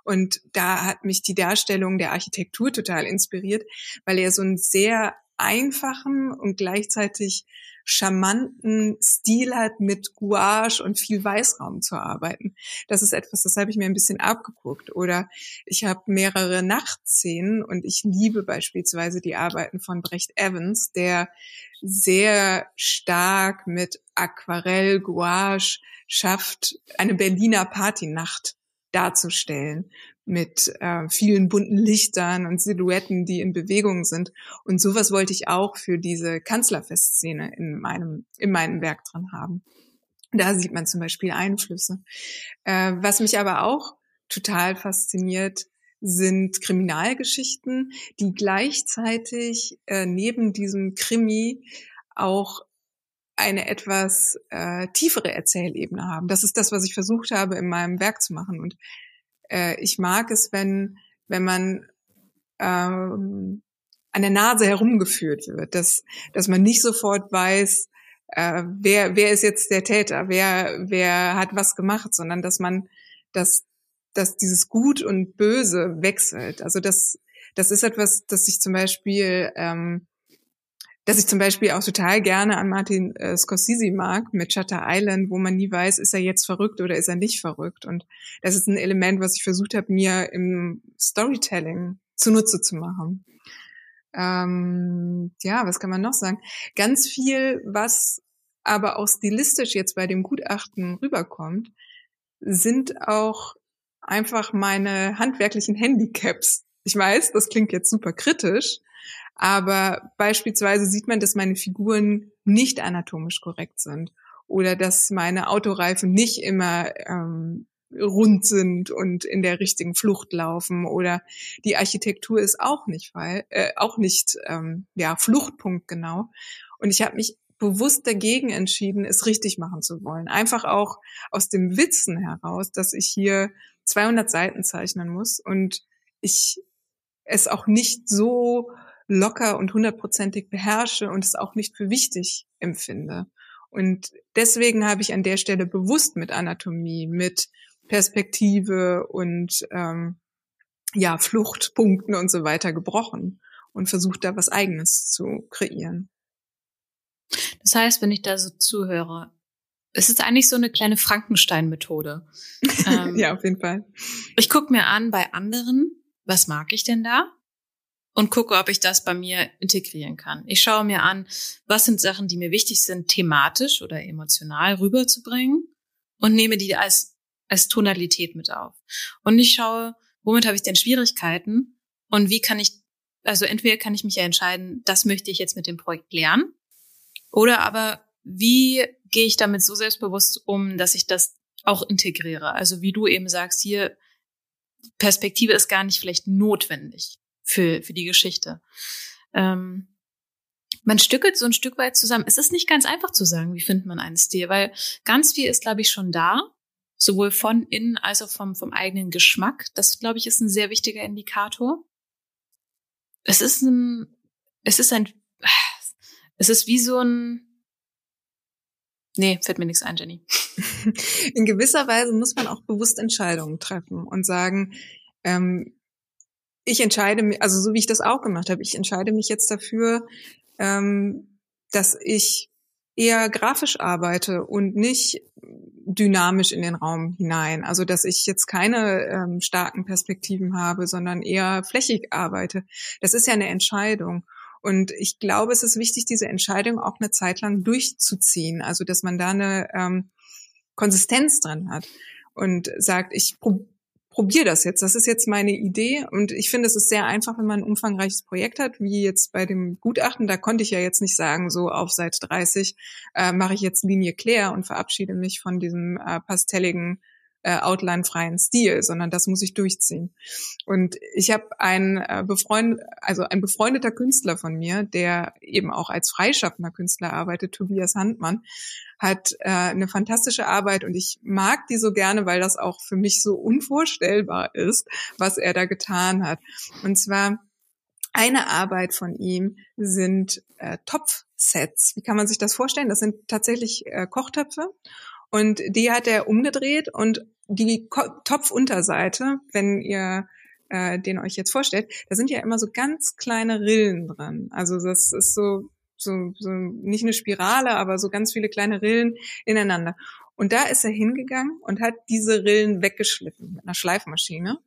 [0.03, 3.63] Und da hat mich die Darstellung der Architektur total inspiriert,
[4.05, 7.45] weil er so einen sehr einfachen und gleichzeitig
[7.85, 12.55] charmanten Stil hat, mit Gouache und viel Weißraum zu arbeiten.
[12.87, 14.95] Das ist etwas, das habe ich mir ein bisschen abgeguckt.
[14.95, 15.29] Oder
[15.65, 21.29] ich habe mehrere Nachtszenen und ich liebe beispielsweise die Arbeiten von Brecht Evans, der
[21.81, 28.55] sehr stark mit Aquarell, Gouache schafft, eine Berliner Partynacht
[28.91, 29.91] darzustellen
[30.25, 34.31] mit äh, vielen bunten Lichtern und Silhouetten, die in Bewegung sind.
[34.63, 39.63] Und sowas wollte ich auch für diese Kanzlerfestszene in meinem, in meinem Werk drin haben.
[40.31, 42.01] Da sieht man zum Beispiel Einflüsse.
[42.63, 43.95] Äh, was mich aber auch
[44.29, 45.65] total fasziniert,
[46.01, 51.63] sind Kriminalgeschichten, die gleichzeitig äh, neben diesem Krimi
[52.13, 52.61] auch
[53.35, 56.27] eine etwas äh, tiefere Erzählebene haben.
[56.27, 58.59] Das ist das, was ich versucht habe, in meinem Werk zu machen.
[58.59, 58.75] Und
[59.53, 60.97] äh, ich mag es, wenn,
[61.27, 61.85] wenn man
[62.59, 63.61] ähm,
[64.11, 67.89] an der Nase herumgeführt wird, dass, dass man nicht sofort weiß,
[68.27, 72.89] äh, wer, wer ist jetzt der Täter, wer, wer hat was gemacht, sondern dass man,
[73.31, 73.65] dass,
[74.13, 76.61] dass dieses Gut und Böse wechselt.
[76.61, 77.19] Also das,
[77.55, 80.07] das ist etwas, das ich zum Beispiel ähm,
[81.05, 85.29] dass ich zum Beispiel auch total gerne an Martin äh, Scorsese mag mit Shutter Island,
[85.29, 87.85] wo man nie weiß, ist er jetzt verrückt oder ist er nicht verrückt.
[87.85, 88.05] Und
[88.41, 93.25] das ist ein Element, was ich versucht habe, mir im Storytelling zunutze zu machen.
[94.13, 96.39] Ähm, ja, was kann man noch sagen?
[96.75, 98.21] Ganz viel, was
[98.63, 101.69] aber auch stilistisch jetzt bei dem Gutachten rüberkommt,
[102.39, 103.55] sind auch
[104.01, 106.65] einfach meine handwerklichen Handicaps.
[106.83, 108.79] Ich weiß, das klingt jetzt super kritisch,
[109.35, 114.11] aber beispielsweise sieht man, dass meine Figuren nicht anatomisch korrekt sind
[114.47, 117.67] oder dass meine Autoreifen nicht immer ähm,
[117.99, 121.21] rund sind und in der richtigen Flucht laufen oder
[121.63, 126.29] die Architektur ist auch nicht frei, äh, auch nicht ähm, ja Fluchtpunkt genau.
[126.79, 130.27] Und ich habe mich bewusst dagegen entschieden, es richtig machen zu wollen.
[130.27, 130.97] Einfach auch
[131.31, 133.51] aus dem Witzen heraus, dass ich hier
[133.85, 135.81] 200 Seiten zeichnen muss und
[136.19, 136.61] ich
[137.25, 138.69] es auch nicht so
[139.07, 143.27] locker und hundertprozentig beherrsche und es auch nicht für wichtig empfinde.
[143.69, 147.49] Und deswegen habe ich an der Stelle bewusst mit Anatomie, mit
[147.87, 150.19] Perspektive und ähm,
[150.93, 153.41] ja Fluchtpunkten und so weiter gebrochen
[153.71, 156.09] und versucht da was Eigenes zu kreieren.
[157.61, 159.31] Das heißt, wenn ich da so zuhöre,
[159.93, 162.27] es ist eigentlich so eine kleine Frankenstein-Methode.
[162.87, 163.85] ähm, ja, auf jeden Fall.
[164.37, 165.91] Ich gucke mir an bei anderen,
[166.25, 167.31] was mag ich denn da?
[168.13, 170.43] Und gucke, ob ich das bei mir integrieren kann.
[170.45, 171.27] Ich schaue mir an,
[171.65, 175.67] was sind Sachen, die mir wichtig sind, thematisch oder emotional rüberzubringen
[176.19, 178.75] und nehme die als, als Tonalität mit auf.
[179.23, 182.71] Und ich schaue, womit habe ich denn Schwierigkeiten und wie kann ich,
[183.23, 186.53] also entweder kann ich mich ja entscheiden, das möchte ich jetzt mit dem Projekt lernen
[187.31, 192.53] oder aber wie gehe ich damit so selbstbewusst um, dass ich das auch integriere.
[192.53, 193.97] Also wie du eben sagst, hier
[194.97, 198.61] Perspektive ist gar nicht vielleicht notwendig für, für die Geschichte.
[199.33, 199.87] Ähm,
[200.83, 202.25] man stückelt so ein Stück weit zusammen.
[202.27, 204.73] Es ist nicht ganz einfach zu sagen, wie findet man einen Stil, weil
[205.03, 206.41] ganz viel ist, glaube ich, schon da,
[206.97, 209.67] sowohl von innen als auch vom, vom eigenen Geschmack.
[209.75, 211.83] Das, glaube ich, ist ein sehr wichtiger Indikator.
[213.23, 214.15] Es ist ein,
[214.63, 215.09] es ist ein,
[216.37, 217.49] es ist wie so ein,
[219.15, 220.25] Nee, fällt mir nichts ein, Jenny.
[221.35, 224.73] In gewisser Weise muss man auch bewusst Entscheidungen treffen und sagen,
[225.23, 225.79] ähm,
[226.65, 229.49] ich entscheide mich, also so wie ich das auch gemacht habe, ich entscheide mich jetzt
[229.51, 230.05] dafür,
[230.59, 231.39] ähm,
[231.71, 232.49] dass ich
[232.95, 235.21] eher grafisch arbeite und nicht
[235.85, 237.63] dynamisch in den Raum hinein.
[237.63, 242.63] Also dass ich jetzt keine ähm, starken Perspektiven habe, sondern eher flächig arbeite.
[243.01, 244.23] Das ist ja eine Entscheidung.
[244.61, 248.61] Und ich glaube, es ist wichtig, diese Entscheidung auch eine Zeit lang durchzuziehen.
[248.61, 250.11] Also dass man da eine ähm,
[250.75, 251.85] Konsistenz dran hat
[252.33, 253.72] und sagt, ich probiere
[254.45, 254.81] das jetzt.
[254.81, 257.69] Das ist jetzt meine Idee und ich finde, es ist sehr einfach, wenn man ein
[257.69, 260.27] umfangreiches Projekt hat, wie jetzt bei dem Gutachten.
[260.27, 262.75] Da konnte ich ja jetzt nicht sagen, so auf Seite 30
[263.15, 266.99] äh, mache ich jetzt Linie Claire und verabschiede mich von diesem äh, pastelligen
[267.43, 270.15] äh, outline-freien Stil, sondern das muss ich durchziehen.
[270.65, 275.89] Und ich habe einen äh, befreund, also ein befreundeter Künstler von mir, der eben auch
[275.89, 278.43] als freischaffender Künstler arbeitet, Tobias Handmann,
[278.97, 282.95] hat äh, eine fantastische Arbeit und ich mag die so gerne, weil das auch für
[282.95, 284.87] mich so unvorstellbar ist,
[285.17, 286.39] was er da getan hat.
[286.83, 287.39] Und zwar
[288.13, 291.95] eine Arbeit von ihm sind äh, Topfsets.
[291.95, 292.89] Wie kann man sich das vorstellen?
[292.89, 294.69] Das sind tatsächlich äh, Kochtöpfe
[295.31, 297.87] und die hat er umgedreht und die
[298.23, 300.27] Topfunterseite, wenn ihr
[300.69, 304.49] äh, den euch jetzt vorstellt, da sind ja immer so ganz kleine Rillen dran.
[304.51, 309.15] Also das ist so, so, so nicht eine Spirale, aber so ganz viele kleine Rillen
[309.45, 309.95] ineinander.
[310.35, 314.57] Und da ist er hingegangen und hat diese Rillen weggeschliffen mit einer Schleifmaschine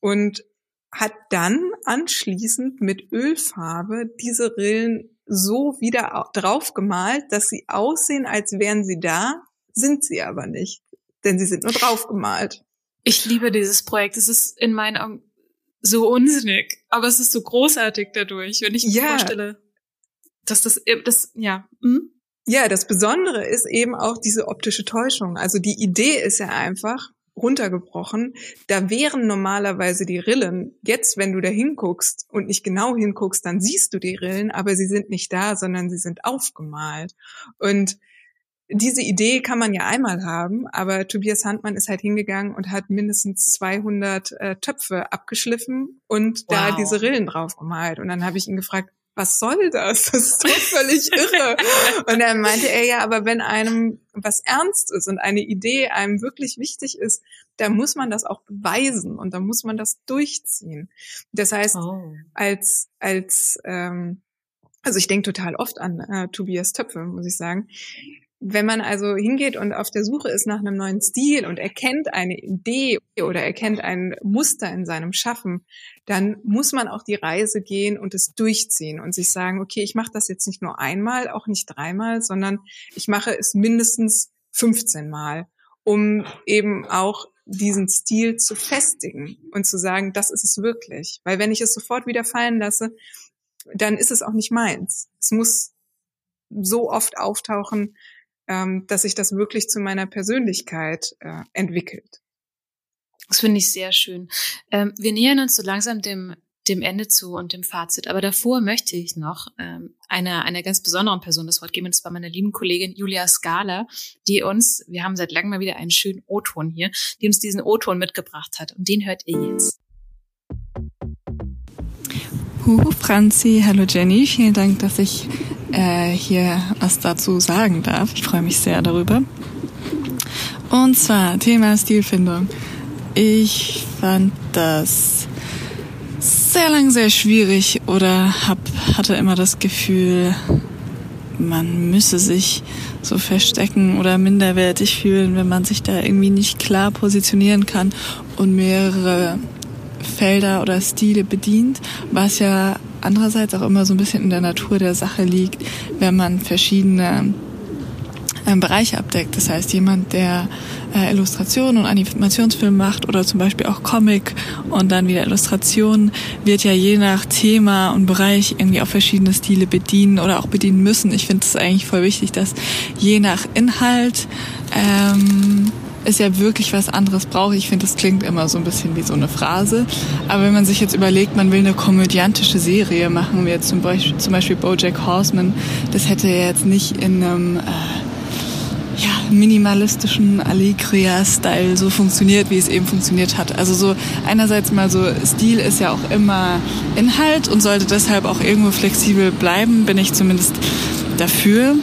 [0.00, 0.44] und
[0.90, 8.52] hat dann anschließend mit Ölfarbe diese Rillen so wieder drauf gemalt, dass sie aussehen, als
[8.52, 9.42] wären sie da,
[9.72, 10.82] sind sie aber nicht,
[11.24, 12.64] denn sie sind nur draufgemalt.
[13.02, 14.16] Ich liebe dieses Projekt.
[14.16, 15.22] Es ist in meinen Augen
[15.80, 19.08] so unsinnig, aber es ist so großartig dadurch, wenn ich mir ja.
[19.08, 19.62] vorstelle,
[20.44, 21.68] dass das, das, ja.
[21.82, 22.10] Hm?
[22.46, 25.36] Ja, das Besondere ist eben auch diese optische Täuschung.
[25.36, 28.34] Also die Idee ist ja einfach, runtergebrochen.
[28.68, 30.78] Da wären normalerweise die Rillen.
[30.82, 34.76] Jetzt, wenn du da hinguckst und nicht genau hinguckst, dann siehst du die Rillen, aber
[34.76, 37.14] sie sind nicht da, sondern sie sind aufgemalt.
[37.58, 37.98] Und
[38.74, 42.90] diese Idee kann man ja einmal haben, aber Tobias Handmann ist halt hingegangen und hat
[42.90, 46.46] mindestens 200 äh, Töpfe abgeschliffen und wow.
[46.48, 47.98] da diese Rillen drauf gemalt.
[47.98, 50.10] Und dann habe ich ihn gefragt, was soll das?
[50.10, 51.56] Das ist doch völlig irre.
[52.12, 56.20] Und dann meinte er ja, aber wenn einem was ernst ist und eine Idee einem
[56.20, 57.22] wirklich wichtig ist,
[57.56, 60.90] dann muss man das auch beweisen und dann muss man das durchziehen.
[61.30, 62.14] Das heißt, oh.
[62.32, 64.22] als als ähm,
[64.82, 67.68] also ich denke total oft an äh, Tobias Töpfe, muss ich sagen.
[68.46, 72.12] Wenn man also hingeht und auf der Suche ist nach einem neuen Stil und erkennt
[72.12, 75.64] eine Idee oder erkennt ein Muster in seinem Schaffen,
[76.04, 79.94] dann muss man auch die Reise gehen und es durchziehen und sich sagen, okay, ich
[79.94, 82.58] mache das jetzt nicht nur einmal, auch nicht dreimal, sondern
[82.94, 85.46] ich mache es mindestens 15 Mal,
[85.82, 91.22] um eben auch diesen Stil zu festigen und zu sagen, das ist es wirklich.
[91.24, 92.94] Weil wenn ich es sofort wieder fallen lasse,
[93.72, 95.08] dann ist es auch nicht meins.
[95.18, 95.72] Es muss
[96.50, 97.96] so oft auftauchen,
[98.48, 102.20] ähm, dass sich das wirklich zu meiner Persönlichkeit äh, entwickelt.
[103.28, 104.28] Das finde ich sehr schön.
[104.70, 106.34] Ähm, wir nähern uns so langsam dem
[106.68, 108.08] dem Ende zu und dem Fazit.
[108.08, 111.86] Aber davor möchte ich noch ähm, einer, einer ganz besonderen Person das Wort geben.
[111.86, 113.86] Und das war meine lieben Kollegin Julia Scala,
[114.26, 116.90] die uns, wir haben seit langem mal wieder einen schönen O-Ton hier,
[117.20, 118.72] die uns diesen O-Ton mitgebracht hat.
[118.72, 119.80] Und den hört ihr jetzt.
[122.64, 125.28] Huhu Franzi, hallo Jenny, vielen Dank, dass ich
[125.74, 128.10] äh, hier was dazu sagen darf.
[128.14, 129.22] Ich freue mich sehr darüber.
[130.70, 132.48] Und zwar Thema Stilfindung.
[133.14, 135.28] Ich fand das
[136.18, 138.58] sehr lang sehr schwierig oder hab,
[138.96, 140.34] hatte immer das Gefühl,
[141.38, 142.62] man müsse sich
[143.02, 147.92] so verstecken oder minderwertig fühlen, wenn man sich da irgendwie nicht klar positionieren kann
[148.36, 149.38] und mehrere
[150.16, 151.80] Felder oder Stile bedient,
[152.12, 155.62] was ja andererseits auch immer so ein bisschen in der Natur der Sache liegt,
[155.98, 157.34] wenn man verschiedene
[158.46, 159.36] äh, Bereiche abdeckt.
[159.36, 160.48] Das heißt, jemand, der
[160.94, 164.34] äh, Illustration und Animationsfilm macht oder zum Beispiel auch Comic
[164.70, 166.12] und dann wieder Illustration,
[166.44, 170.82] wird ja je nach Thema und Bereich irgendwie auch verschiedene Stile bedienen oder auch bedienen
[170.82, 171.12] müssen.
[171.12, 172.54] Ich finde es eigentlich voll wichtig, dass
[172.98, 174.28] je nach Inhalt
[174.74, 175.72] ähm,
[176.04, 177.56] es ja wirklich was anderes braucht.
[177.56, 179.86] Ich finde, das klingt immer so ein bisschen wie so eine Phrase.
[180.28, 183.80] Aber wenn man sich jetzt überlegt, man will eine komödiantische Serie machen, wie jetzt zum
[183.80, 185.54] Beispiel, zum Beispiel Bojack Horseman,
[185.92, 187.60] das hätte ja jetzt nicht in einem äh,
[188.98, 193.58] ja, minimalistischen Allegria-Style so funktioniert, wie es eben funktioniert hat.
[193.58, 193.96] Also so
[194.26, 196.60] einerseits mal so, Stil ist ja auch immer
[196.96, 200.54] Inhalt und sollte deshalb auch irgendwo flexibel bleiben, bin ich zumindest
[201.18, 201.76] dafür.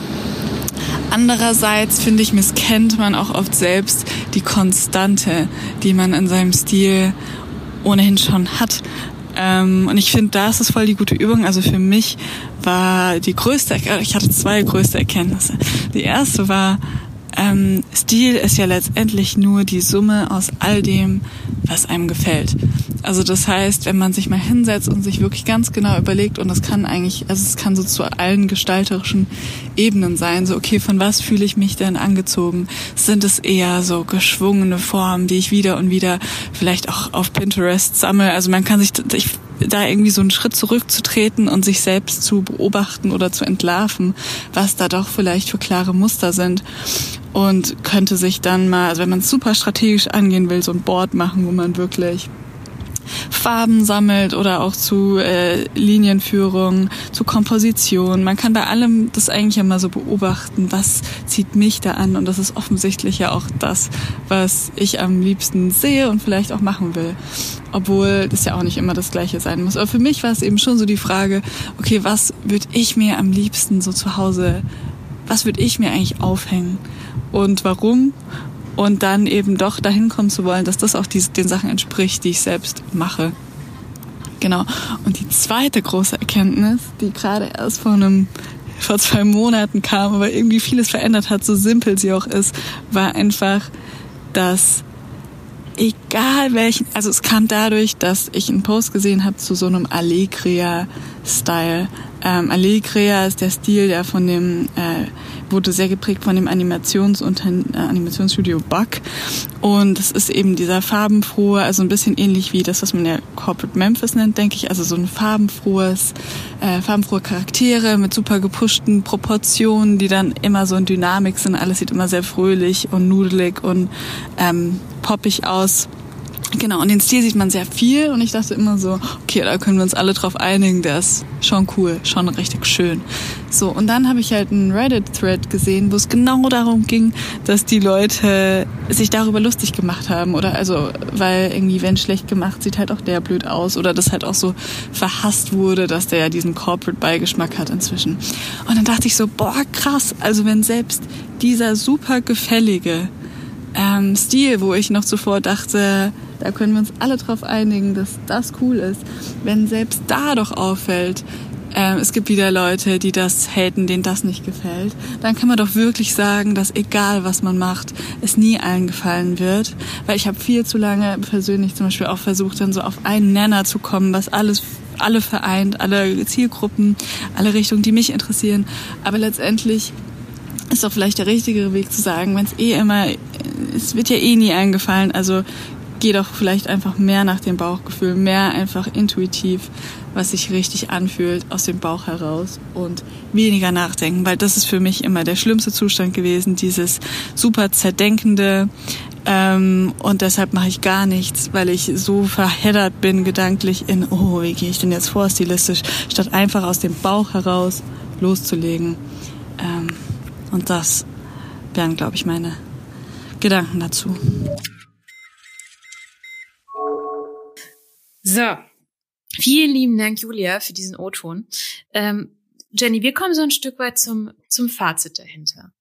[1.11, 5.49] Andererseits finde ich, misskennt man auch oft selbst die Konstante,
[5.83, 7.13] die man in seinem Stil
[7.83, 8.81] ohnehin schon hat.
[9.35, 11.45] Ähm, und ich finde, da ist es voll die gute Übung.
[11.45, 12.17] Also für mich
[12.63, 15.57] war die größte, ich hatte zwei größte Erkenntnisse.
[15.93, 16.79] Die erste war,
[17.37, 21.21] ähm, Stil ist ja letztendlich nur die Summe aus all dem,
[21.63, 22.55] was einem gefällt.
[23.03, 26.47] Also das heißt, wenn man sich mal hinsetzt und sich wirklich ganz genau überlegt, und
[26.47, 29.27] das kann eigentlich, also es kann so zu allen gestalterischen
[29.75, 32.67] Ebenen sein, so okay, von was fühle ich mich denn angezogen?
[32.95, 36.19] Sind es eher so geschwungene Formen, die ich wieder und wieder
[36.53, 38.31] vielleicht auch auf Pinterest sammle?
[38.31, 39.29] Also man kann sich, ich
[39.67, 44.15] da irgendwie so einen Schritt zurückzutreten und sich selbst zu beobachten oder zu entlarven,
[44.53, 46.63] was da doch vielleicht für klare Muster sind.
[47.33, 50.81] Und könnte sich dann mal, also wenn man es super strategisch angehen will, so ein
[50.81, 52.29] Board machen, wo man wirklich
[53.29, 58.23] Farben sammelt oder auch zu äh, Linienführung, zu Komposition.
[58.23, 62.25] Man kann bei allem das eigentlich immer so beobachten, was zieht mich da an und
[62.25, 63.89] das ist offensichtlich ja auch das,
[64.27, 67.15] was ich am liebsten sehe und vielleicht auch machen will.
[67.71, 69.77] Obwohl das ja auch nicht immer das gleiche sein muss.
[69.77, 71.41] Aber für mich war es eben schon so die Frage,
[71.79, 74.61] okay, was würde ich mir am liebsten so zu Hause,
[75.27, 76.77] was würde ich mir eigentlich aufhängen
[77.31, 78.13] und warum?
[78.75, 82.23] Und dann eben doch dahin kommen zu wollen, dass das auch die, den Sachen entspricht,
[82.23, 83.31] die ich selbst mache.
[84.39, 84.65] Genau.
[85.05, 88.27] Und die zweite große Erkenntnis, die gerade erst vor einem
[88.79, 92.55] vor zwei Monaten kam, aber irgendwie vieles verändert hat, so simpel sie auch ist,
[92.89, 93.69] war einfach,
[94.33, 94.83] dass
[95.77, 99.87] egal welchen, also es kam dadurch, dass ich einen Post gesehen habe zu so einem
[99.89, 101.87] Allegria-Style.
[102.23, 105.07] Ähm, Allegria ist der Stil, der von dem äh,
[105.49, 109.01] wurde sehr geprägt von dem Animationsunter äh, Animationsstudio Buck.
[109.61, 113.19] Und es ist eben dieser farbenfrohe, also ein bisschen ähnlich wie das, was man ja
[113.35, 114.69] Corporate Memphis nennt, denke ich.
[114.69, 116.13] Also so ein farbenfrohes,
[116.61, 121.55] äh, farbenfrohe Charaktere mit super gepushten Proportionen, die dann immer so in Dynamik sind.
[121.55, 123.89] Alles sieht immer sehr fröhlich und nudelig und
[124.37, 125.87] ähm, poppig aus.
[126.57, 129.57] Genau, und den Stil sieht man sehr viel und ich dachte immer so, okay, da
[129.57, 133.01] können wir uns alle drauf einigen, der ist schon cool, schon richtig schön.
[133.49, 137.13] So, und dann habe ich halt einen Reddit-Thread gesehen, wo es genau darum ging,
[137.45, 142.63] dass die Leute sich darüber lustig gemacht haben oder also, weil irgendwie, wenn schlecht gemacht,
[142.63, 144.53] sieht halt auch der blöd aus oder das halt auch so
[144.91, 148.17] verhasst wurde, dass der ja diesen Corporate-Beigeschmack hat inzwischen.
[148.67, 151.01] Und dann dachte ich so, boah, krass, also wenn selbst
[151.41, 153.07] dieser super gefällige
[153.73, 158.19] ähm, Stil, wo ich noch zuvor dachte, da können wir uns alle drauf einigen, dass
[158.27, 159.01] das cool ist.
[159.43, 161.23] Wenn selbst da doch auffällt,
[161.73, 165.57] äh, es gibt wieder Leute, die das haten, denen das nicht gefällt, dann kann man
[165.57, 169.75] doch wirklich sagen, dass egal was man macht, es nie allen gefallen wird.
[170.05, 173.33] Weil ich habe viel zu lange persönlich zum Beispiel auch versucht, dann so auf einen
[173.33, 174.63] Nenner zu kommen, was alles
[174.99, 176.95] alle vereint, alle Zielgruppen,
[177.35, 178.65] alle Richtungen, die mich interessieren.
[179.03, 179.93] Aber letztendlich
[180.71, 183.07] ist doch vielleicht der richtigere Weg zu sagen, wenn es eh immer,
[183.75, 185.43] es wird ja eh nie eingefallen, also
[186.01, 189.69] geh doch vielleicht einfach mehr nach dem Bauchgefühl, mehr einfach intuitiv,
[190.13, 194.81] was sich richtig anfühlt, aus dem Bauch heraus und weniger nachdenken, weil das ist für
[194.81, 196.99] mich immer der schlimmste Zustand gewesen, dieses
[197.35, 198.67] super zerdenkende,
[199.25, 204.41] ähm, und deshalb mache ich gar nichts, weil ich so verheddert bin gedanklich in, oh,
[204.41, 207.83] wie gehe ich denn jetzt vor stilistisch, statt einfach aus dem Bauch heraus
[208.19, 208.95] loszulegen.
[209.59, 209.87] Ähm,
[210.51, 211.05] und das
[211.75, 212.53] wären, glaube ich, meine
[213.39, 214.15] Gedanken dazu.
[218.23, 218.57] So,
[219.33, 221.47] vielen lieben Dank, Julia, für diesen O-Ton.
[221.93, 222.37] Ähm,
[222.69, 225.73] Jenny, wir kommen so ein Stück weit zum, zum Fazit dahinter.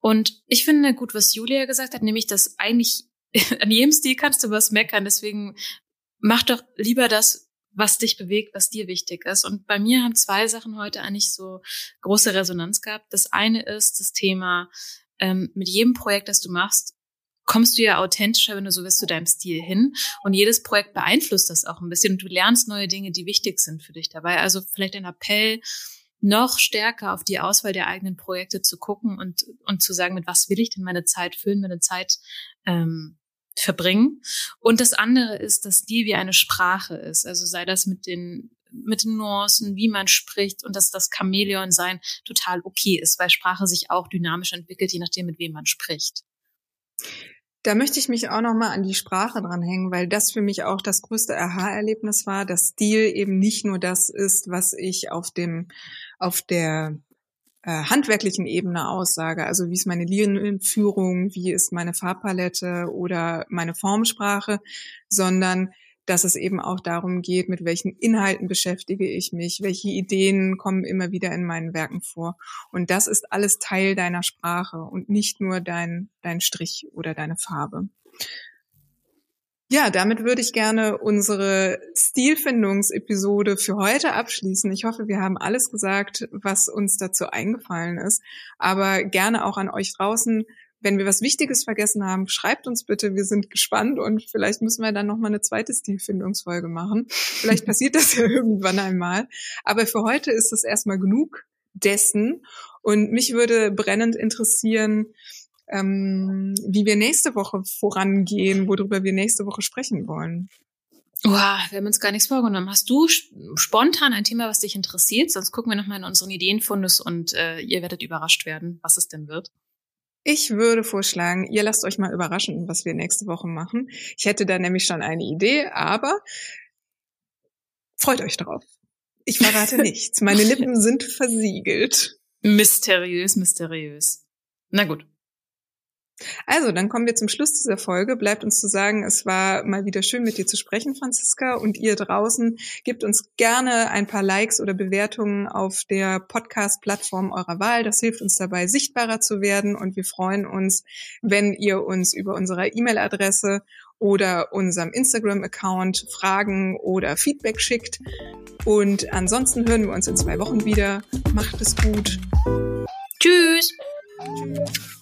[0.00, 3.04] Und ich finde gut, was Julia gesagt hat, nämlich, dass eigentlich
[3.60, 5.04] an jedem Stil kannst du was meckern.
[5.04, 5.56] Deswegen
[6.18, 9.44] mach doch lieber das, was dich bewegt, was dir wichtig ist.
[9.44, 11.60] Und bei mir haben zwei Sachen heute eigentlich so
[12.00, 13.06] große Resonanz gehabt.
[13.12, 14.68] Das eine ist das Thema,
[15.20, 16.96] ähm, mit jedem Projekt, das du machst,
[17.50, 19.92] kommst du ja authentischer, wenn du so bist, zu deinem Stil hin.
[20.22, 22.12] Und jedes Projekt beeinflusst das auch ein bisschen.
[22.12, 24.38] Und du lernst neue Dinge, die wichtig sind für dich dabei.
[24.38, 25.60] Also vielleicht ein Appell,
[26.20, 30.28] noch stärker auf die Auswahl der eigenen Projekte zu gucken und, und zu sagen, mit
[30.28, 32.18] was will ich denn meine Zeit füllen, meine Zeit
[32.66, 33.18] ähm,
[33.56, 34.22] verbringen.
[34.60, 37.26] Und das andere ist, dass Stil wie eine Sprache ist.
[37.26, 41.72] Also sei das mit den mit den Nuancen, wie man spricht und dass das Chamäleon
[41.72, 45.66] sein total okay ist, weil Sprache sich auch dynamisch entwickelt, je nachdem, mit wem man
[45.66, 46.22] spricht.
[47.62, 50.80] Da möchte ich mich auch nochmal an die Sprache dranhängen, weil das für mich auch
[50.80, 55.68] das größte Aha-Erlebnis war, dass Stil eben nicht nur das ist, was ich auf dem,
[56.18, 56.96] auf der
[57.62, 59.44] äh, handwerklichen Ebene aussage.
[59.44, 64.60] Also wie ist meine Linienführung, wie ist meine Farbpalette oder meine Formsprache,
[65.10, 65.74] sondern
[66.06, 70.84] dass es eben auch darum geht, mit welchen Inhalten beschäftige ich mich, welche Ideen kommen
[70.84, 72.36] immer wieder in meinen Werken vor.
[72.72, 77.36] Und das ist alles Teil deiner Sprache und nicht nur dein, dein Strich oder deine
[77.36, 77.88] Farbe.
[79.72, 84.72] Ja, damit würde ich gerne unsere Stilfindungsepisode für heute abschließen.
[84.72, 88.20] Ich hoffe, wir haben alles gesagt, was uns dazu eingefallen ist.
[88.58, 90.44] Aber gerne auch an euch draußen
[90.80, 93.14] wenn wir was Wichtiges vergessen haben, schreibt uns bitte.
[93.14, 97.06] Wir sind gespannt und vielleicht müssen wir dann noch mal eine zweite Stilfindungsfolge machen.
[97.10, 99.28] Vielleicht passiert das ja irgendwann einmal.
[99.64, 102.44] Aber für heute ist es erstmal genug dessen.
[102.82, 105.06] Und mich würde brennend interessieren,
[105.68, 110.48] ähm, wie wir nächste Woche vorangehen, worüber wir nächste Woche sprechen wollen.
[111.22, 112.70] Wow, wir haben uns gar nichts vorgenommen.
[112.70, 113.06] Hast du
[113.54, 115.30] spontan ein Thema, was dich interessiert?
[115.30, 119.06] Sonst gucken wir nochmal in unseren Ideenfundus und äh, ihr werdet überrascht werden, was es
[119.06, 119.50] denn wird.
[120.22, 123.88] Ich würde vorschlagen, ihr lasst euch mal überraschen, was wir nächste Woche machen.
[124.16, 126.20] Ich hätte da nämlich schon eine Idee, aber
[127.96, 128.64] freut euch drauf.
[129.24, 130.20] Ich verrate nichts.
[130.20, 132.18] Meine Lippen sind versiegelt.
[132.42, 134.26] Mysteriös, mysteriös.
[134.70, 135.06] Na gut.
[136.46, 138.16] Also, dann kommen wir zum Schluss dieser Folge.
[138.16, 141.54] Bleibt uns zu sagen, es war mal wieder schön, mit dir zu sprechen, Franziska.
[141.54, 147.58] Und ihr draußen gebt uns gerne ein paar Likes oder Bewertungen auf der Podcast-Plattform eurer
[147.60, 147.84] Wahl.
[147.84, 149.76] Das hilft uns dabei, sichtbarer zu werden.
[149.76, 150.84] Und wir freuen uns,
[151.22, 153.62] wenn ihr uns über unsere E-Mail-Adresse
[154.00, 158.00] oder unserem Instagram-Account Fragen oder Feedback schickt.
[158.64, 161.02] Und ansonsten hören wir uns in zwei Wochen wieder.
[161.34, 162.18] Macht es gut.
[163.20, 163.72] Tschüss.
[164.18, 164.99] Tschüss.